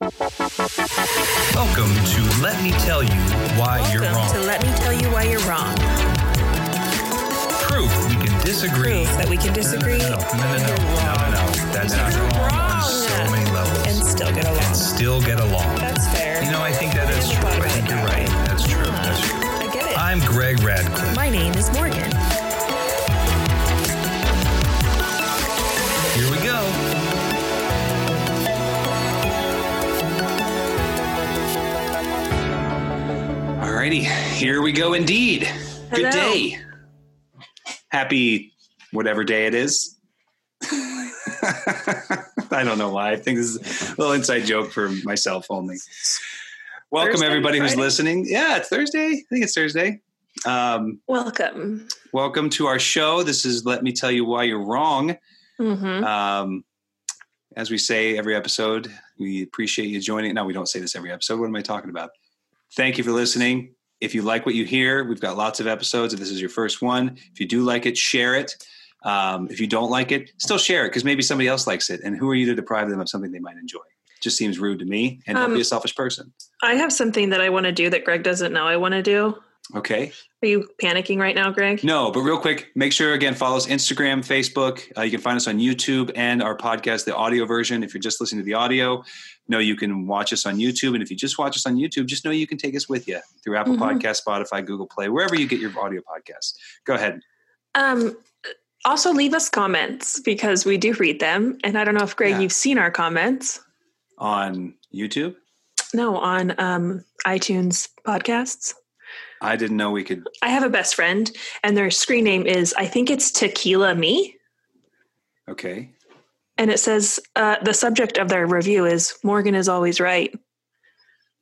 [0.00, 3.10] Welcome to Let Me Tell You
[3.56, 4.28] Why You're Wrong.
[4.32, 5.74] to let me tell you why you're wrong.
[7.62, 9.04] Proof we can disagree.
[9.04, 11.72] Proof that we can disagree No, no, no, no, no, no, no.
[11.72, 12.70] That's not wrong, wrong.
[12.72, 13.86] on so many levels.
[13.86, 14.64] and still get along.
[14.64, 15.76] And still get along.
[15.76, 16.42] That's fair.
[16.42, 17.46] You know, I think that is true.
[17.48, 18.28] I think you're right.
[18.46, 18.82] That's true.
[18.84, 19.38] That's true.
[19.40, 19.96] I get it.
[19.98, 21.14] I'm Greg Radcliffe.
[21.16, 22.10] My name is Morgan.
[33.84, 35.46] Alrighty, here we go indeed.
[35.90, 36.58] Good day.
[37.88, 38.54] Happy
[38.92, 39.98] whatever day it is.
[40.62, 43.12] I don't know why.
[43.12, 45.76] I think this is a little inside joke for myself only.
[46.90, 47.82] Welcome Thursday, everybody who's Friday?
[47.82, 48.18] listening.
[48.20, 48.34] listening.
[48.34, 49.06] Yeah, it's Thursday.
[49.06, 50.00] I think it's Thursday.
[50.46, 51.86] Um, Welcome.
[52.14, 53.22] welcome to our show.
[53.22, 55.14] This is Let Me Tell You Why You're Wrong.
[55.60, 56.04] Mm-hmm.
[56.04, 56.64] Um,
[57.54, 60.32] as we say every episode, we appreciate you joining.
[60.32, 61.38] No, we don't say this every episode.
[61.38, 62.08] What am I talking about?
[62.76, 63.73] Thank you for listening.
[64.00, 66.12] If you like what you hear, we've got lots of episodes.
[66.12, 68.54] If this is your first one, if you do like it, share it.
[69.04, 72.00] Um, if you don't like it, still share it because maybe somebody else likes it.
[72.02, 73.80] And who are you to deprive them of something they might enjoy?
[74.22, 75.20] Just seems rude to me.
[75.26, 76.32] And don't Um, be a selfish person.
[76.62, 79.02] I have something that I want to do that Greg doesn't know I want to
[79.02, 79.36] do.
[79.76, 80.12] Okay.
[80.42, 81.82] Are you panicking right now, Greg?
[81.84, 84.82] No, but real quick, make sure again follow us Instagram, Facebook.
[84.96, 87.82] Uh, you can find us on YouTube and our podcast, the audio version.
[87.82, 89.02] If you're just listening to the audio,
[89.48, 90.94] know you can watch us on YouTube.
[90.94, 93.06] And if you just watch us on YouTube, just know you can take us with
[93.06, 94.00] you through Apple Mhm.
[94.00, 96.54] Podcasts, Spotify, Google Play, wherever you get your audio podcasts.
[96.84, 97.20] Go ahead.
[97.74, 98.16] Um,
[98.84, 101.58] also, leave us comments because we do read them.
[101.64, 102.40] And I don't know if Greg, Yeah.
[102.40, 103.60] you've seen our comments.
[104.18, 105.34] On YouTube,
[105.92, 108.74] No, on um, iTunes podcasts.
[109.40, 110.26] I didn't know we could.
[110.42, 111.30] I have a best friend,
[111.62, 114.36] and their screen name is I think it's Tequila Me,
[115.48, 115.93] Okay.
[116.58, 120.34] And it says uh, the subject of their review is Morgan is always right.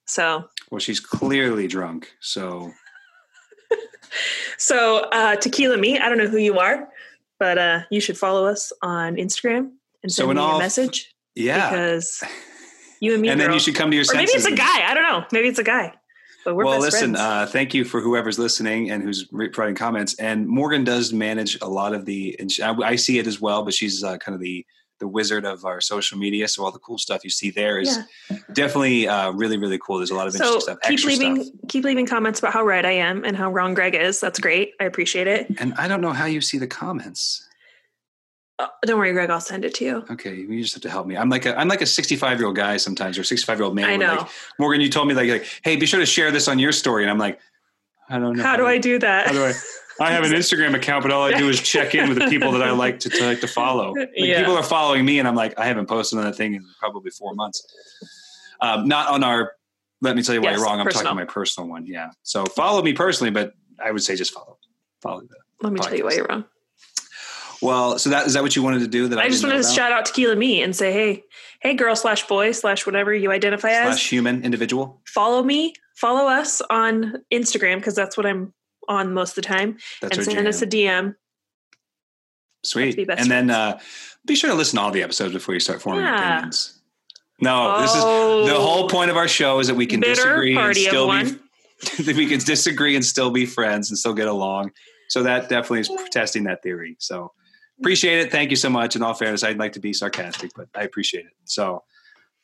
[0.06, 2.12] So, Well, she's clearly drunk.
[2.20, 2.72] So,
[4.58, 5.98] so uh, Tequila Me.
[5.98, 6.88] I don't know who you are,
[7.38, 9.72] but uh, you should follow us on Instagram
[10.02, 11.70] and So send in me a message yeah.
[11.70, 12.22] because
[13.00, 14.90] you and me, and then you should come to your or maybe it's a guy.
[14.90, 15.24] I don't know.
[15.32, 15.94] Maybe it's a guy.
[16.44, 20.14] But we're well, listen, uh, thank you for whoever's listening and who's providing comments.
[20.18, 23.40] And Morgan does manage a lot of the, and she, I, I see it as
[23.40, 24.66] well, but she's uh, kind of the
[25.02, 26.46] the wizard of our social media.
[26.46, 27.98] So all the cool stuff you see there is
[28.52, 29.98] definitely uh, really, really cool.
[29.98, 30.78] There's a lot of so interesting stuff.
[30.88, 31.54] keep leaving stuff.
[31.68, 34.20] keep leaving comments about how right I am and how wrong Greg is.
[34.20, 34.74] That's great.
[34.78, 35.48] I appreciate it.
[35.58, 37.48] And I don't know how you see the comments.
[38.60, 39.28] Uh, don't worry, Greg.
[39.28, 40.04] I'll send it to you.
[40.08, 41.16] Okay, you just have to help me.
[41.16, 43.74] I'm like a I'm like a 65 year old guy sometimes, or 65 year old
[43.74, 43.90] man.
[43.90, 44.14] I know.
[44.18, 44.28] Like,
[44.60, 47.02] Morgan, you told me like, like, hey, be sure to share this on your story,
[47.02, 47.40] and I'm like,
[48.08, 48.42] I don't know.
[48.44, 49.26] How do I do that?
[49.26, 49.52] How do I?
[50.00, 52.52] I have an Instagram account, but all I do is check in with the people
[52.52, 53.92] that I like to, to like to follow.
[53.94, 54.40] Like, Yeah.
[54.40, 57.10] People are following me, and I'm like, I haven't posted on that thing in probably
[57.10, 57.64] four months.
[58.60, 59.52] Um, not on our.
[60.00, 60.80] Let me tell you why Yes, you're wrong.
[60.80, 61.04] I'm personal.
[61.04, 61.86] talking my personal one.
[61.86, 62.10] Yeah.
[62.22, 64.58] So follow me personally, but I would say just follow.
[65.00, 65.36] Follow the.
[65.62, 66.44] Let me tell you why you're wrong.
[67.60, 69.06] Well, so that is that what you wanted to do?
[69.08, 71.22] That I, I just wanted to shout out Tequila Me and say, hey,
[71.60, 74.00] hey, girl slash boy slash whatever you identify as.
[74.02, 75.00] human individual.
[75.06, 78.52] follow me, follow us on Instagram because that's what I'm
[78.88, 81.14] on most of the time, That's and send us a DM.
[82.64, 82.96] Sweet.
[82.96, 83.80] be and then uh,
[84.24, 86.14] be sure to listen to all the episodes before you start forming Yeah.
[86.38, 86.78] opinions.
[87.40, 88.46] No, this is Oh.
[88.46, 91.38] the whole point of our show is that we can disagree and still be
[92.04, 94.70] that we can disagree and still be friends and still get along.
[95.08, 96.94] So that definitely is testing that theory.
[97.00, 97.32] So
[97.80, 98.30] appreciate it.
[98.30, 98.94] Thank you so much.
[98.94, 101.32] In all fairness, I'd like to be sarcastic, but I appreciate it.
[101.44, 101.82] So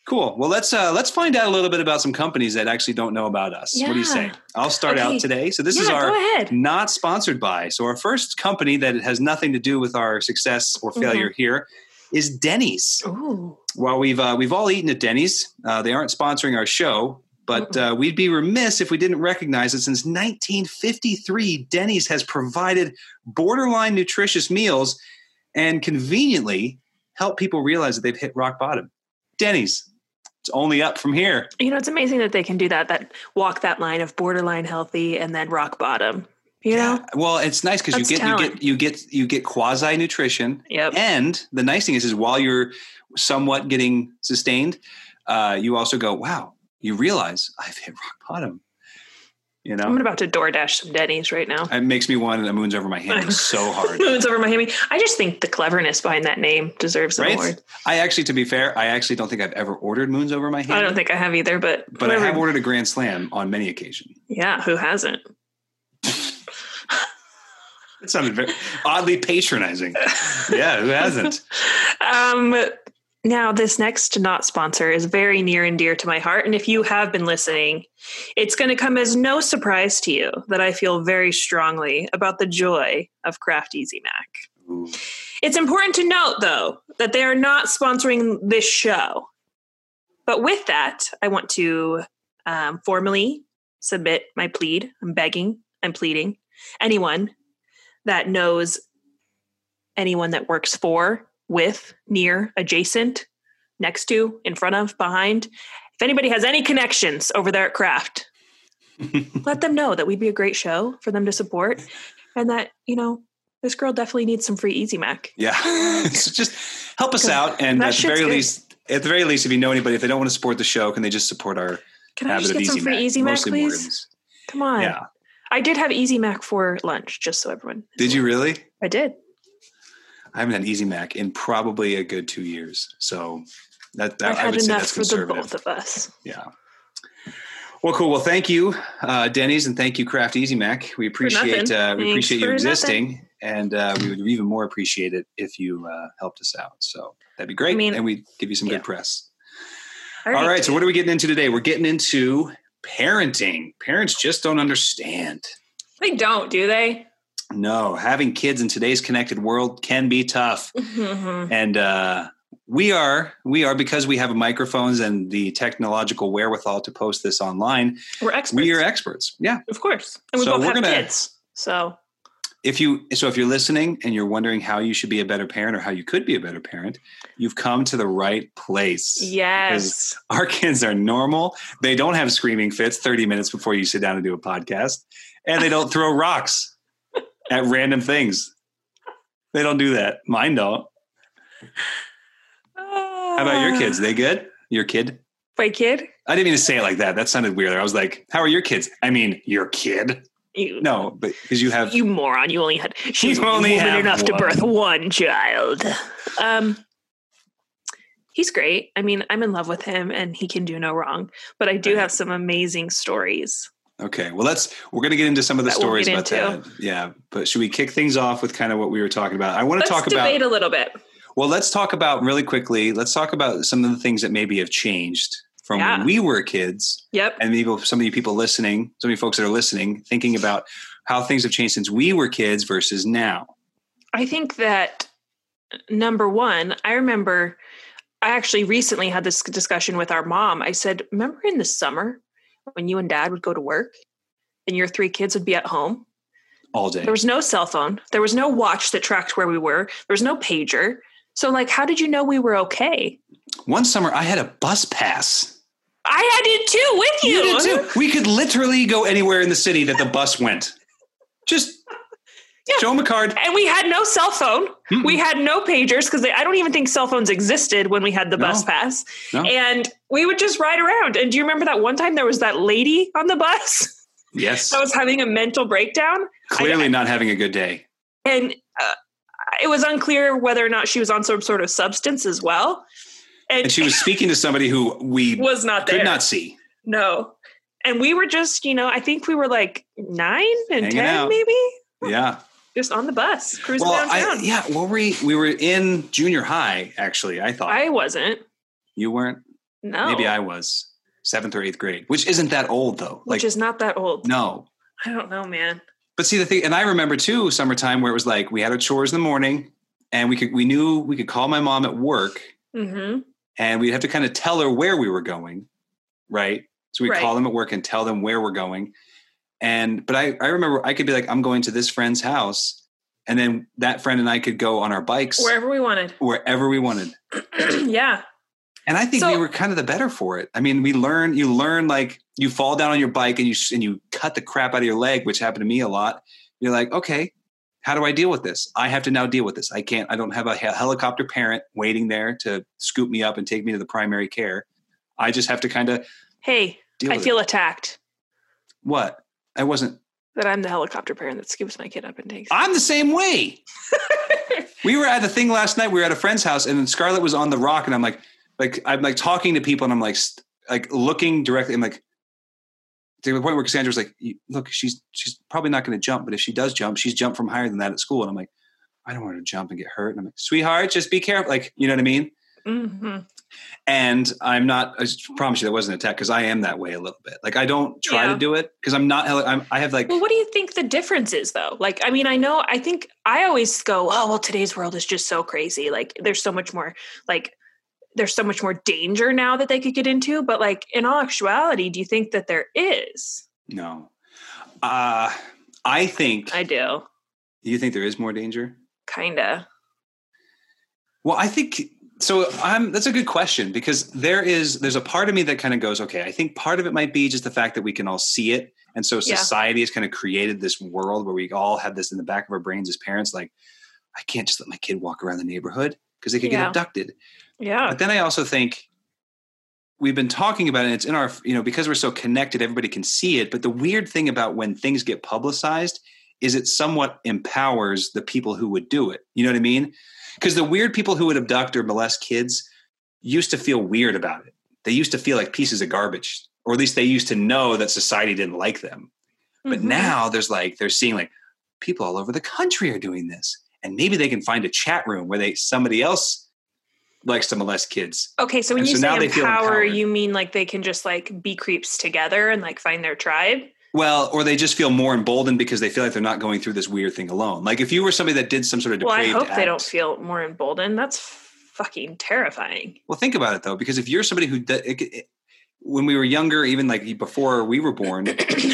[0.08, 0.34] cool.
[0.38, 3.12] Well, let's uh, let's find out a little bit about some companies that actually don't
[3.14, 3.78] know about us.
[3.80, 4.30] What do you say?
[4.54, 5.06] I'll start Okay.
[5.16, 5.50] out today.
[5.50, 7.69] So this yeah, is our not sponsored by.
[7.69, 11.00] So our first company that has nothing to do with our success or Mm-hmm.
[11.02, 11.68] failure here
[12.12, 13.02] is Denny's.
[13.06, 13.58] Ooh.
[13.74, 17.76] While we've uh, we've all eaten at Denny's, uh, they aren't sponsoring our show, but
[17.76, 22.94] uh, we'd be remiss if we didn't recognize that since 1953, Denny's has provided
[23.26, 24.98] borderline nutritious meals
[25.54, 26.78] and conveniently
[27.14, 28.91] help people realize that they've hit rock bottom.
[29.38, 29.88] Denny's,
[30.48, 31.50] it's only up from here.
[31.59, 32.89] You know, it's amazing that they can do that.
[32.89, 36.27] That walk that line of borderline healthy and then rock bottom.
[36.62, 37.04] You know.
[37.15, 40.95] Well, it's nice because you get you get you get you get quasi nutrition Yep.
[40.97, 42.72] And the nice thing is, is while you're
[43.16, 44.78] somewhat getting sustained,
[45.27, 48.60] uh, you also go, wow, you realize I've hit rock bottom.
[49.65, 51.65] You know, I'm about to DoorDash some Denny's right now.
[51.71, 53.99] it makes me want the Moons Over My Hammy so hard.
[53.99, 54.69] Moons over Miami.
[54.91, 57.34] I just think the cleverness behind that name deserves an Right?
[57.34, 57.60] award.
[57.84, 60.63] I actually, to be fair, I actually don't think I've ever ordered Moons Over My
[60.63, 60.75] Hammy.
[60.78, 63.51] I don't think I have either, but but I have ordered a grand slam on
[63.51, 64.16] many occasions.
[64.28, 65.21] Yeah, who hasn't?
[68.01, 68.53] It sounded very
[68.84, 69.93] oddly patronizing.
[70.53, 71.41] yeah, who hasn't?
[72.01, 72.55] Um,
[73.24, 76.47] Now, this next not sponsor is very near and dear to my heart.
[76.47, 77.84] And if you have been listening,
[78.36, 82.38] it's going to come as no surprise to you that I feel very strongly about
[82.38, 84.28] the joy of Kraft Easy Mac.
[84.70, 84.88] Ooh.
[85.42, 89.26] It's important to note, though, that they are not sponsoring this show.
[90.24, 92.03] But with that, I want to
[92.47, 93.42] um, formally
[93.80, 94.91] submit my plead.
[95.03, 96.36] I'm begging, I'm pleading.
[96.80, 97.30] Anyone
[98.04, 98.80] that knows
[99.97, 103.27] anyone that works for, with, near, adjacent,
[103.80, 108.30] next to, in front of, behind, if anybody has any connections over there at Kraft,
[109.45, 111.80] let them know that we'd be a great show for them to support
[112.36, 113.22] and that, you know,
[113.62, 115.33] this girl definitely needs some free Easy Mac.
[115.36, 115.53] Yeah.
[116.12, 116.54] so just
[116.97, 117.60] help us out.
[117.60, 118.30] And at the very good.
[118.30, 120.59] least, at the very least, if you know anybody, if they don't want to support
[120.59, 121.80] the show, can they just support our
[122.16, 123.03] Can I habit just of get Easy some free Mac?
[123.03, 123.72] Easy Mac, please?
[123.72, 124.06] Morgan's.
[124.48, 124.83] Come on.
[124.83, 125.00] Yeah.
[125.50, 127.84] I did have Easy Mac for lunch, just so everyone.
[127.97, 128.56] Did you really?
[128.83, 129.15] I did.
[130.38, 132.94] I haven't had Easy Mac in probably a good two years.
[133.00, 133.42] So
[133.94, 135.42] that, that I would say that's for the conservative.
[135.42, 136.12] both of us.
[136.24, 136.44] Yeah.
[137.82, 138.10] Well, cool.
[138.10, 140.92] Well, thank you, uh, Denny's, and thank you, Kraft Easy Mac.
[140.96, 141.76] We appreciate nothing.
[141.76, 145.58] uh, we Thanks appreciate you existing, and uh, we would even more appreciate it if
[145.58, 146.74] you uh, helped us out.
[146.78, 148.74] So that'd be great, I mean, and we give you some yeah.
[148.74, 149.30] good press.
[150.24, 150.64] All All right.
[150.64, 151.48] So what are we getting into today?
[151.48, 152.52] We're getting into
[152.84, 153.72] parenting.
[153.80, 155.42] Parents just don't understand.
[156.00, 157.08] They don't, do they?
[157.53, 160.72] No, having kids in today's connected world can be tough.
[160.74, 161.50] Mhm.
[161.50, 162.28] and uh,
[162.66, 167.41] we are we are because we have microphones and the technological wherewithal to post this
[167.41, 168.53] online We're experts.
[168.62, 170.18] we are experts yeah of course.
[170.33, 171.30] And we So both we're have gonna- kids.
[171.54, 171.97] So
[172.65, 175.47] if you so if you're listening and you're wondering how you should be a better
[175.47, 176.98] parent or how you could be a better parent
[177.39, 179.71] you've come to the right place yes.
[179.71, 184.03] Because our kids are normal they don't have screaming fits 30 minutes before you sit
[184.03, 185.04] down and do a podcast
[185.47, 186.74] and they don't throw rocks
[187.50, 188.54] at random things
[189.54, 190.86] they don't do that mine don't
[192.77, 195.18] how about your kids they good your kid
[195.59, 196.06] My kid?
[196.28, 197.16] I didn't mean to say it like that.
[197.16, 197.72] That sounded weird.
[197.72, 200.28] I was like, "How are your kids?" I mean, your kid.
[200.54, 202.50] You, No, but because you have You moron.
[202.50, 205.83] You only had she's only woman enough to birth one child.
[206.41, 206.77] Um
[208.34, 208.91] he's great.
[208.95, 211.30] I mean, I'm in love with him and he can do no wrong.
[211.59, 213.71] But I do have some amazing stories.
[214.00, 214.30] Okay.
[214.33, 216.68] Well, let's we're going to get into some of the That we'll stories about into.
[216.68, 216.80] that.
[216.80, 219.59] Yeah, but should we kick things off with kind of what we were talking about?
[219.59, 220.48] I want to talk debate about.
[220.48, 220.92] a little bit.
[221.36, 222.92] Well, let's talk about really quickly.
[222.92, 225.98] Let's talk about some of the things that maybe have changed from Yeah.
[225.98, 227.36] when we were kids, Yep.
[227.41, 230.34] and maybe some of you people listening, some of you folks that are listening, thinking
[230.34, 230.65] about
[231.04, 233.47] how things have changed since we were kids versus now.
[234.15, 235.06] I think that
[235.91, 237.59] number one, I remember
[238.22, 240.60] I actually recently had this discussion with our mom.
[240.62, 242.21] I said, Remember in the summer
[242.74, 243.94] when you and dad would go to work
[244.66, 246.06] and your three kids would be at home?
[246.74, 247.03] All day.
[247.03, 250.15] There was no cell phone, there was no watch that tracked where we were, there
[250.15, 250.98] was no pager.
[251.34, 253.18] So, like, how did you know we were okay?
[253.66, 255.59] One summer, I had a bus pass.
[256.04, 257.30] I had it too with you.
[257.30, 257.99] You did too.
[257.99, 260.73] We could literally go anywhere in the city that the bus went.
[261.47, 261.82] Just
[262.68, 262.75] Yeah.
[262.80, 263.35] show them a card.
[263.44, 264.68] And we had no cell phone.
[264.90, 265.04] Mm-mm.
[265.04, 268.30] We had no pagers because I don't even think cell phones existed when we had
[268.30, 269.04] the bus pass.
[269.32, 269.42] No.
[269.44, 271.16] And we would just ride around.
[271.16, 274.68] And do you remember that one time there was that lady on the bus Yes.
[274.73, 276.18] that was having a mental breakdown?
[276.50, 277.87] Clearly not having a good day.
[278.26, 278.92] And uh,
[279.62, 282.85] it was unclear whether or not she was on some sort of substance as well.
[283.50, 285.99] And, And she was speaking to somebody who we was not there.
[286.00, 286.59] could not see.
[286.85, 287.32] No.
[287.85, 291.04] And we were just, you know, I think we were like nine and Hanging 10
[291.07, 291.28] out.
[291.31, 291.54] maybe,
[292.02, 292.40] Yeah.
[292.77, 294.45] Just on the bus, cruising Well, I, downtown.
[294.45, 294.63] yeah.
[294.71, 296.93] Well, we we were in junior high.
[296.99, 298.41] Actually, I thought I wasn't.
[298.95, 299.39] you weren't.
[299.83, 300.07] No.
[300.07, 300.91] Maybe I was
[301.23, 303.23] seventh or eighth grade, which isn't that old though.
[303.25, 304.27] Which is not that old.
[304.29, 304.67] no.
[305.07, 305.81] I don't know, man.
[306.17, 308.73] But see the thing, and I remember too summertime where it was like we had
[308.73, 309.71] our chores in the morning,
[310.11, 312.41] and we could we knew we could call my mom at work,
[312.77, 313.21] Mm-hmm.
[313.59, 315.67] and we'd have to kind of tell her where we were going,
[316.29, 316.65] right?
[316.93, 317.21] So we Right.
[317.21, 318.93] call them at work and tell them where we're going.
[319.61, 322.87] And but I, I remember I could be like, I'm going to this friend's house,
[323.27, 326.12] and then that friend and I could go on our bikes Wherever we wanted.
[326.19, 327.12] wherever we wanted.
[327.87, 328.23] yeah.
[328.87, 330.49] And I think we were kind of the better for it.
[330.55, 333.55] I mean, we learn you learn like you fall down on your bike and you
[333.73, 336.23] and you cut the crap out of your leg, which happened to me a lot.
[336.61, 337.33] You're like, okay,
[337.83, 338.73] how do I deal with this?
[338.77, 339.71] I have to now deal with this.
[339.73, 340.11] I can't.
[340.11, 343.73] I don't have a helicopter parent waiting there to scoop me up and take me
[343.73, 344.65] to the primary care.
[345.19, 346.07] I just have to kind of
[346.41, 347.43] Hey, I feel it.
[347.43, 347.99] attacked
[348.83, 349.19] What?
[349.59, 349.99] I wasn't.
[350.37, 352.49] that I'm the helicopter parent that scoops my kid up and takes.
[352.53, 353.59] I'm the same way.
[354.85, 355.91] we were at the thing last night.
[355.91, 358.03] We were at a friend's house, and then Scarlett was on the rock, and I'm
[358.03, 358.21] like,
[358.59, 360.17] like I'm like talking to people, and I'm like,
[360.71, 361.75] like looking directly.
[361.75, 362.03] I'm like,
[363.23, 364.15] to the point where Cassandra was like,
[364.49, 367.37] "Look, she's she's probably not going to jump, but if she does jump, she's jumped
[367.37, 368.50] from higher than that at school." And I'm like,
[369.07, 371.19] "I don't want her to jump and get hurt." And I'm like, "Sweetheart, just be
[371.21, 372.31] careful." Like, you know what I mean?
[372.65, 373.19] hmm
[373.87, 374.95] And I'm not.
[374.99, 377.19] I just promise you that wasn't an attack because I am that way a little
[377.25, 377.38] bit.
[377.43, 378.33] Like I don't try Yeah.
[378.35, 379.26] to do it because I'm not.
[379.28, 381.76] I'm, I have like Well, what do you think the difference is, though?
[381.81, 385.07] Like, I mean, I know, I think I always go, oh, well, today's world is
[385.07, 385.90] just so crazy.
[385.90, 386.95] Like, there's so much more,
[387.26, 387.55] like,
[388.14, 390.43] there's so much more danger now that they could get into.
[390.43, 393.47] But, like, in all actuality, do you think that there is?
[393.69, 394.11] no.
[394.83, 395.33] Uh,
[395.85, 396.55] I think.
[396.55, 397.02] I do.
[397.64, 398.76] do, you think there is more danger?
[399.07, 399.62] kind of.
[401.25, 401.81] Well, I think
[402.21, 402.51] so.
[402.63, 402.93] I'm.
[402.93, 404.81] That's a good question because there is.
[404.81, 406.23] There's a part of me that kind of goes, okay.
[406.23, 408.53] I think part of it might be just the fact that we can all see
[408.53, 409.37] it, and so Yeah.
[409.37, 412.49] society has kind of created this world where we all have this in the back
[412.49, 413.33] of our brains as parents.
[413.33, 413.53] Like,
[414.17, 416.61] I can't just let my kid walk around the neighborhood because they could Yeah.
[416.61, 417.13] get abducted.
[417.59, 417.89] Yeah.
[417.89, 418.89] But then I also think
[420.01, 420.87] we've been talking about it.
[420.87, 423.51] And it's in our, you know, because we're so connected, everybody can see it.
[423.51, 426.01] But the weird thing about when things get publicized
[426.41, 429.27] is it somewhat empowers the people who would do it.
[429.35, 429.93] You know what I mean?
[430.38, 432.68] Because the weird people who would abduct or molest kids
[433.21, 434.54] used to feel weird about it.
[434.85, 437.76] They used to feel like pieces of garbage, or at least they used to know
[437.76, 439.11] that society didn't like them.
[439.64, 439.85] But Mhm.
[439.85, 441.30] now there's like they're seeing like
[441.80, 445.07] people all over the country are doing this, and maybe they can find a chat
[445.07, 446.49] room where they somebody else
[447.25, 448.33] likes to molest kids.
[448.38, 451.04] Okay, so when And you so now say empower, you mean like they can just
[451.04, 453.62] like be creeps together and like find their tribe?
[453.95, 456.75] Well, or they just feel more emboldened because they feel like they're not going through
[456.75, 457.64] this weird thing alone.
[457.64, 459.80] Like if you were somebody that did some sort of Well, I hope they don't
[459.80, 460.99] feel more emboldened.
[460.99, 462.99] That's fucking terrifying.
[463.09, 465.28] Well, think about it though, because if you're somebody who, it, it,
[465.80, 468.28] when we were younger, even like before we were born,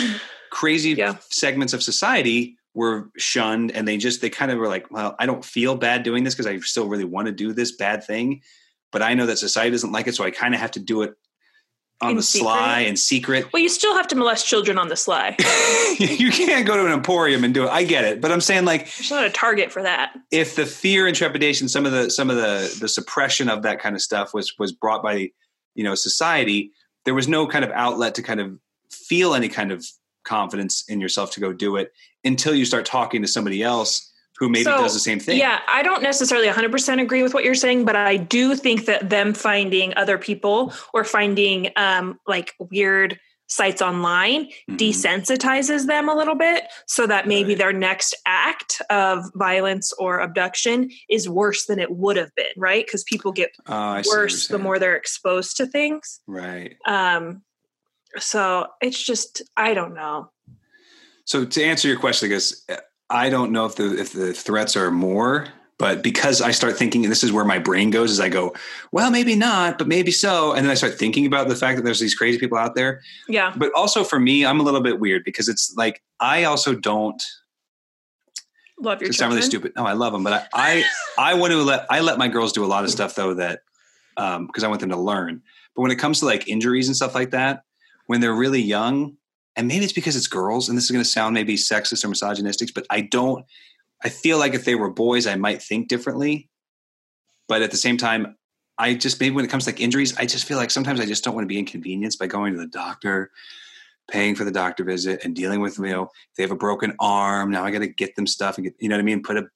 [0.50, 1.16] crazy Yeah.
[1.30, 5.26] segments of society were shunned, and they just they kind of were like, well, I
[5.26, 8.42] don't feel bad doing this because I still really want to do this bad thing,
[8.90, 11.02] but I know that society doesn't like it, so I kind of have to do
[11.02, 11.14] it
[12.01, 13.53] on In the sly and secret.
[13.53, 15.37] Well, you still have to molest children on the sly.
[15.99, 17.71] you can't go to an emporium and do it.
[17.71, 20.15] I get it, but I'm saying like There's not a target for that.
[20.31, 23.81] if the fear and trepidation, some of the some of the the suppression of that
[23.81, 25.31] kind of stuff was was brought by
[25.75, 26.73] you know society,
[27.05, 28.59] there was no kind of outlet to kind of
[28.91, 29.87] feel any kind of
[30.25, 31.93] confidence in yourself to go do it
[32.25, 35.38] until you start talking to somebody else who maybe So, does the same thing.
[35.38, 39.11] Yeah, I don't necessarily 100% agree with what you're saying, but I do think that
[39.11, 44.79] them finding other people or finding um, like weird sites online Mhm.
[44.79, 47.59] desensitizes them a little bit so that maybe Right.
[47.59, 52.85] their next act of violence or abduction is worse than it would have been, right?
[52.85, 56.21] Because people get Oh, I see what you're worse the more they're exposed to things.
[56.26, 56.76] right.
[56.87, 57.43] Um,
[58.19, 60.31] so it's just, I don't know.
[61.25, 62.64] So to answer your question, I guess
[63.14, 65.47] I don't know if the if the threats are more,
[65.78, 68.54] but because I start thinking, and this is where my brain goes, is I go,
[68.90, 71.85] well, maybe not, but maybe so, and then I start thinking about the fact that
[71.85, 73.02] there's these crazy people out there.
[73.28, 73.52] Yeah.
[73.56, 77.23] But also for me, I'm a little bit weird because it's like I also don't.
[78.80, 79.73] Love your It sound really stupid.
[79.76, 80.85] No, I love them, but I I,
[81.33, 83.61] I want to let I let my girls do a lot of stuff though that
[84.16, 85.40] um because I want them to learn.
[85.76, 87.62] But when it comes to like injuries and stuff like that,
[88.06, 89.16] when they're really young,
[89.56, 92.08] and maybe it's because it's girls, and this is going to sound maybe sexist or
[92.08, 93.44] misogynistic, but I don't.
[94.02, 96.49] I feel like if they were boys, I might think differently.
[97.49, 98.37] But at the same time,
[98.78, 101.06] I just maybe when it comes to like injuries, I just feel like sometimes I
[101.06, 103.30] just don't want to be inconvenienced by going to the doctor,
[104.11, 106.94] paying for the doctor visit, and dealing with you know if they have a broken
[106.99, 107.50] arm.
[107.50, 109.23] Now I got to get them stuff and get you know what I mean.
[109.23, 109.49] Put a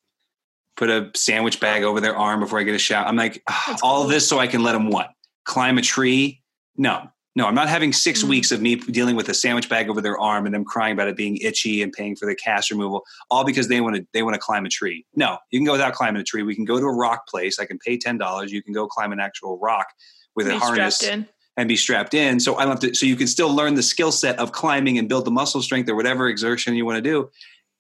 [0.77, 3.07] put a sandwich bag over their arm before I get a shower.
[3.07, 4.11] I'm like ah, all cool.
[4.11, 5.11] this so I can let them what
[5.45, 6.43] climb a tree.
[6.77, 8.29] No, no, I'm not having 6 Mhm.
[8.29, 11.09] weeks of me dealing with a sandwich bag over their arm and them crying about
[11.09, 14.23] it being itchy and paying for the cast removal, all because they want to they
[14.23, 15.05] want to climb a tree.
[15.15, 16.43] No, you can go without climbing a tree.
[16.43, 17.59] We can go to a rock place.
[17.59, 18.51] I can pay ten dollars.
[18.53, 19.87] You can go climb an actual rock
[20.35, 21.03] with a harness
[21.57, 22.39] and be strapped in.
[22.41, 22.95] So I don't have to.
[22.95, 25.89] So you can still learn the skill set of climbing and build the muscle strength
[25.89, 27.31] or whatever exertion you want to do,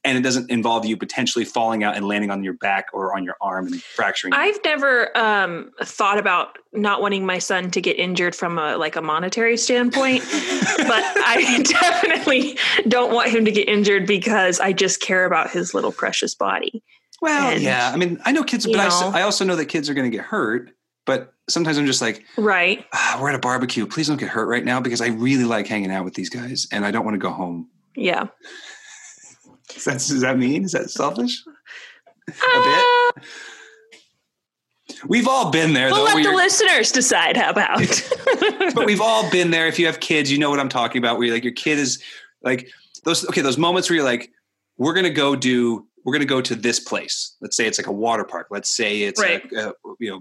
[0.08, 3.24] and it doesn't involve you potentially falling out and landing on your back or on
[3.24, 4.32] your arm and fracturing.
[4.32, 8.96] I've never um, thought about not wanting my son to get injured from a like
[8.96, 15.00] a monetary standpoint, but I definitely don't want him to get injured because I just
[15.00, 16.82] care about his little precious body.
[17.20, 17.90] well, and, yeah.
[17.92, 19.10] I mean, I know kids, but I, know.
[19.14, 20.70] I also know that kids are going to get hurt.
[21.04, 22.84] But sometimes I'm just like, Right.
[22.92, 23.86] ah, we're at a barbecue.
[23.86, 26.68] Please don't get hurt right now because I really like hanging out with these guys
[26.70, 27.70] and I don't want to go home.
[27.96, 28.26] Yeah.
[29.76, 30.64] Is that, does that mean?
[30.64, 31.42] Is that selfish?
[32.28, 33.20] A Uh,
[35.06, 36.14] We've all been there, we'll though.
[36.14, 37.36] let the listeners decide.
[37.36, 37.78] How about?
[38.74, 39.66] but we've all been there.
[39.68, 41.18] If you have kids, you know what I'm talking about.
[41.18, 42.02] Where you're like your kid is
[42.42, 42.68] like
[43.04, 43.24] those.
[43.28, 44.30] Okay, those moments where you're like,
[44.76, 45.86] we're gonna go do.
[46.04, 47.36] We're gonna go to this place.
[47.40, 48.48] Let's say it's like a water park.
[48.50, 49.44] Let's say it's Right.
[49.52, 50.20] a you know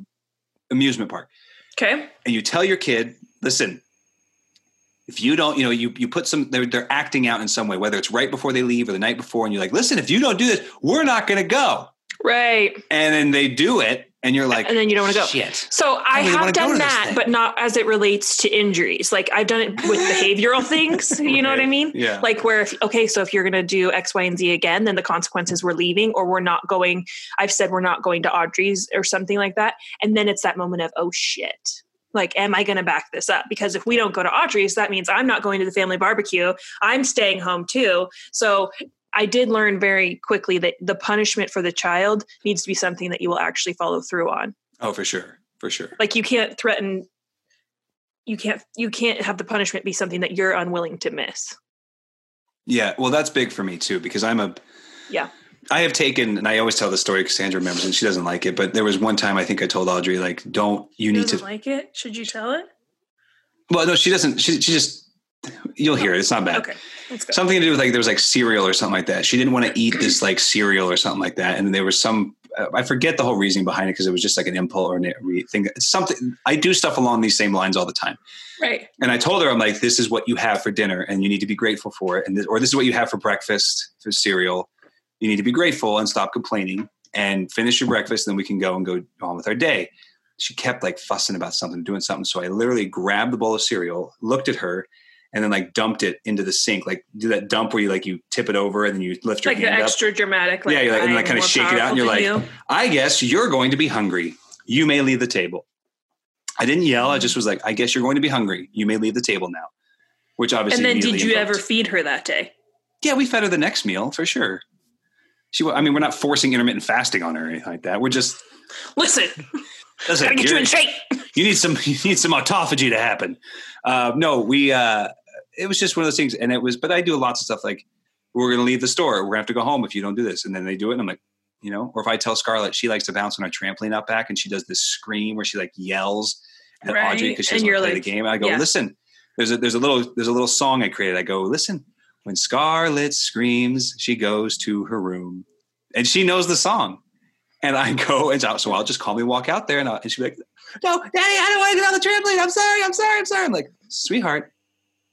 [0.69, 1.29] amusement park,
[1.81, 2.09] okay.
[2.25, 3.81] and you tell your kid, listen.
[5.07, 7.67] If you don't, you know, you you put some, they're, they're acting out in some
[7.67, 9.97] way, whether it's right before they leave or the night before, and you're like, listen,
[9.97, 11.87] if you don't do this, we're not going to go.
[12.23, 12.75] Right.
[12.91, 15.25] And then they do it, and you're like, And then you don't wanna go.
[15.25, 15.67] Shit.
[15.69, 19.11] So I really have done that, but not as it relates to injuries.
[19.11, 21.19] Like I've done it with behavioral things.
[21.19, 21.91] You know what I mean?
[21.93, 22.19] Yeah.
[22.21, 24.85] Like where, if, okay, so if you're going to do X, Y, and Z again,
[24.85, 27.05] then the consequences we're leaving or we're not going.
[27.37, 29.75] I've said we're not going to Audrey's or something like that.
[30.01, 31.83] And then it's that moment of, oh shit.
[32.17, 33.45] Like, am I going to back this up?
[33.47, 35.95] Because if we don't go to Audrey's, that means I'm not going to the family
[35.95, 36.53] barbecue.
[36.81, 38.07] I'm staying home too.
[38.33, 38.71] So
[39.13, 43.09] I did learn very quickly that the punishment for the child needs to be something
[43.11, 45.39] that you will actually follow through on Oh, for sure.
[45.59, 45.89] For sure.
[45.99, 47.07] like you can't threaten
[48.25, 51.55] you can't you can't have the punishment be something that you're unwilling to miss
[52.67, 52.93] Yeah.
[52.97, 54.53] Well, that's big for me too, because I'm a,
[55.09, 55.29] yeah
[55.71, 58.23] I have taken, and I always tell the story because Sandra remembers and she doesn't
[58.23, 61.11] like it, but there was one time I think I told Audrey, like, don't, you
[61.11, 62.65] need to, like it should you tell it
[63.69, 65.09] well, no, she doesn't, she, she just,
[65.75, 66.19] you'll hear it.
[66.19, 66.57] It's not bad.
[66.57, 66.75] okay
[67.09, 69.25] Something to do with like, there was like cereal or something like that.
[69.25, 71.57] She didn't want to eat this like cereal or something like that.
[71.57, 72.35] And there was some,
[72.73, 74.97] I forget the whole reasoning behind it because it was just like an impulse or
[74.97, 75.67] a thing.
[75.79, 78.17] Something, I do stuff along these same lines all the time.
[78.61, 81.23] right And I told her, I'm like, this is what you have for dinner and
[81.23, 82.27] you need to be grateful for it.
[82.27, 84.69] And this, or this is what you have for breakfast for cereal.
[85.19, 88.27] You need to be grateful and stop complaining and finish your breakfast.
[88.27, 89.89] And then we can go and go on with our day.
[90.37, 92.25] She kept like fussing about something, doing something.
[92.25, 94.85] So I literally grabbed the bowl of cereal, looked at her,
[95.33, 96.85] and then like dumped it into the sink.
[96.85, 99.43] Like do that dump where you like you tip it over and then you lift
[99.45, 99.87] your like the hand up.
[99.87, 101.97] extra dramatic like Yeah, you're like- and then, like, I'm kinda shake it out and
[101.97, 102.43] you're like, you.
[102.69, 104.35] I guess you're going to be hungry.
[104.65, 105.65] You may leave the table.
[106.59, 107.09] I didn't yell.
[107.09, 108.69] I just was like, I guess you're going to be hungry.
[108.73, 109.65] You may leave the table now.
[110.37, 110.83] Which obviously.
[110.83, 112.51] and then did you invoked- ever feed her that day
[113.03, 114.61] Yeah, we fed her the next meal for sure.
[115.57, 117.99] She, I mean, we're not forcing intermittent fasting on her or anything like that.
[117.99, 118.41] We're just
[118.95, 119.27] listen
[120.07, 120.27] listen.
[120.27, 120.89] gotta get you in shape
[121.37, 123.37] you need some you need some autophagy to happen.
[123.85, 125.09] Uh, no, we uh,
[125.57, 126.75] it was just one of those things, and it was.
[126.77, 127.85] But I do lots of stuff like
[128.33, 129.17] we're going to leave the store.
[129.17, 130.75] We're going to have to go home if you don't do this, and then they
[130.75, 131.21] do it, and I'm like,
[131.61, 134.07] you know, or if I tell Scarlett she likes to bounce on our trampoline out
[134.07, 136.41] back, and she does this scream where she like yells
[136.83, 138.25] at Right, Audrey because she doesn't play like, the game.
[138.25, 138.57] I go, yeah.
[138.57, 138.97] listen,
[139.37, 141.17] there's a there's a little there's a little song I created.
[141.17, 141.85] I go, listen,
[142.27, 145.45] when Scarlett screams, she goes to her room,
[145.95, 146.99] and she knows the song.
[147.63, 150.11] And I go, and so, so I'll just calmly walk out there, and, I'll, and
[150.11, 150.39] she'll be like,
[150.83, 152.43] "No, Daddy, I don't want to get on the trampoline.
[152.43, 154.51] I'm sorry, I'm sorry, I'm sorry." I'm like, "Sweetheart,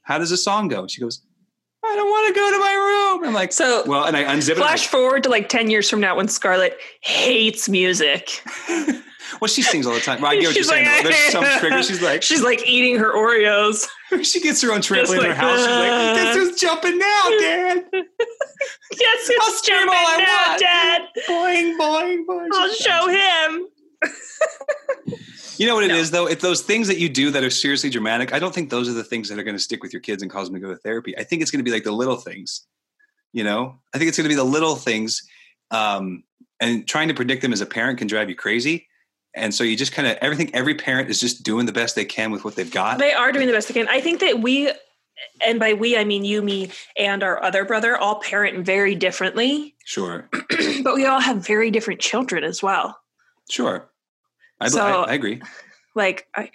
[0.01, 1.25] how does the song go?" She goes,
[1.85, 4.51] "I don't want to go to my room." I'm like, so "Well," and I unzip
[4.51, 4.57] it.
[4.57, 8.43] Flash forward to like 10 years from now when scarlett hates music
[9.41, 10.21] well, she sings all the time.
[10.21, 10.85] Well, I get what She's you're saying.
[10.85, 11.09] like, though.
[11.09, 11.87] There's some triggers.
[11.87, 13.85] She's like, she's like eating her oreos
[14.23, 15.59] she gets her own trampoline in her house.
[15.59, 20.59] She's like, "Guess who's jumping now, Dad?" yes I'll scream jumping all I now, want.
[20.59, 22.49] dad boing, boing, boing.
[22.53, 23.67] i'll She's show him
[25.57, 26.25] You know what it is, No.
[26.25, 26.27] though?
[26.31, 28.33] It's those things that you do that are seriously dramatic.
[28.33, 30.21] I don't think those are the things that are going to stick with your kids
[30.21, 31.17] and cause them to go to therapy.
[31.17, 32.65] I think it's going to be like the little things.
[33.33, 35.21] You know, I think it's going to be the little things,
[35.71, 36.23] um,
[36.61, 38.87] and trying to predict them as a parent can drive you crazy.
[39.35, 40.49] And so you just kind of everything.
[40.55, 42.99] Every parent is just doing the best they can with what they've got.
[42.99, 43.87] They are doing the best they can.
[43.89, 44.71] I think that we,
[45.45, 49.75] and by we, I mean you, me, and our other brother, all parent very differently,
[49.85, 50.27] Sure,
[50.83, 52.97] but we all have very different children as well.
[53.49, 53.89] sure.
[54.61, 55.41] I, So- I, I agree.
[55.95, 56.49] Like, I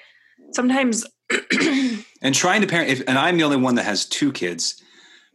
[0.52, 1.06] sometimes,
[2.22, 4.82] And trying to parent, if, and I'm the only one that has two kids.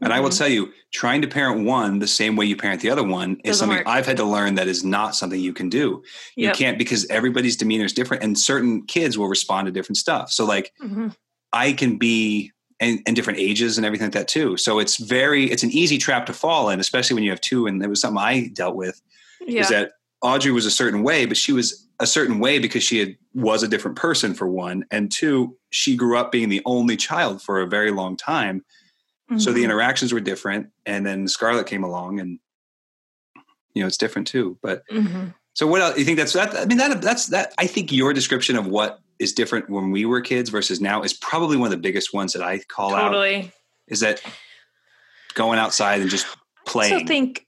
[0.06, 0.38] And I will Mhm.
[0.38, 3.58] tell you, trying to parent one the same way you parent the other one is
[3.58, 3.88] Doesn't something work.
[3.88, 6.04] I've had to learn that is not something you can do.
[6.36, 10.32] You can't because everybody's demeanor is different and certain kids will respond to different stuff.
[10.32, 11.16] So like Mhm.
[11.52, 14.58] I can be and, and different ages and everything like that too.
[14.58, 17.66] So it's very it's an easy trap to fall in, especially when you have two.
[17.66, 19.02] And it was something I dealt with
[19.48, 22.84] yeah, is that Audrey was a certain way, but she was a certain way because
[22.84, 26.62] she had was a different person for one, and two, she grew up being the
[26.66, 28.64] only child for a very long time.
[29.38, 29.66] So the Mhm.
[29.66, 32.40] interactions were different, and then Scarlett came along, and
[33.74, 34.58] you know it's different too.
[34.62, 35.34] But Mhm.
[35.54, 35.98] so what else?
[35.98, 36.56] You think that's that?
[36.56, 37.54] I mean that that's that.
[37.58, 41.14] I think your description of what is different when we were kids versus now is
[41.14, 43.08] probably one of the biggest ones that I call out.
[43.10, 43.52] totally.
[43.88, 44.22] Is that
[45.34, 46.94] going outside and just I playing?
[46.94, 47.46] also think,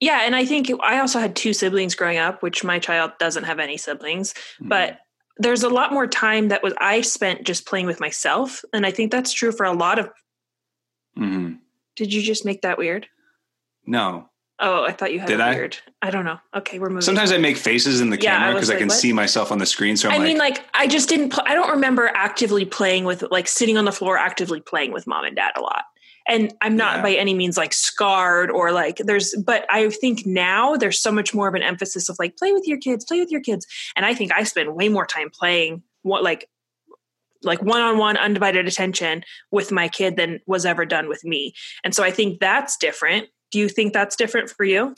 [0.00, 3.44] yeah, and I think I also had two siblings growing up, which my child doesn't
[3.44, 4.68] have any siblings, Mhm.
[4.70, 5.00] but
[5.36, 8.90] there's a lot more time that was I spent just playing with myself, and I
[8.90, 10.08] think that's true for a lot of.
[11.18, 11.58] Mhm.
[11.96, 13.06] Did you just make that weird?
[13.86, 14.26] no.
[14.62, 15.54] Oh, I thought you had Did I?
[15.54, 15.78] weird.
[16.02, 16.38] I don't know.
[16.54, 17.00] Okay, we're moving.
[17.00, 18.98] Sometimes I make faces in the Yeah, camera because I, like, can what?
[18.98, 19.96] see myself on the screen.
[19.96, 21.30] So I'm I like, mean, like I just didn't.
[21.30, 25.06] Pl- I don't remember actively playing with, like, sitting on the floor actively playing with
[25.06, 25.84] mom and dad a lot.
[26.28, 27.02] And I'm not Yeah.
[27.04, 31.32] by any means like scarred or like there's, but I think now there's so much
[31.32, 33.66] more of an emphasis of like play with your kids, play with your kids.
[33.96, 36.50] And I think I spend way more time playing what like
[37.42, 41.54] like one-on-one undivided attention with my kid than was ever done with me.
[41.84, 43.28] And so I think that's different.
[43.50, 44.94] Do you think that's different for you?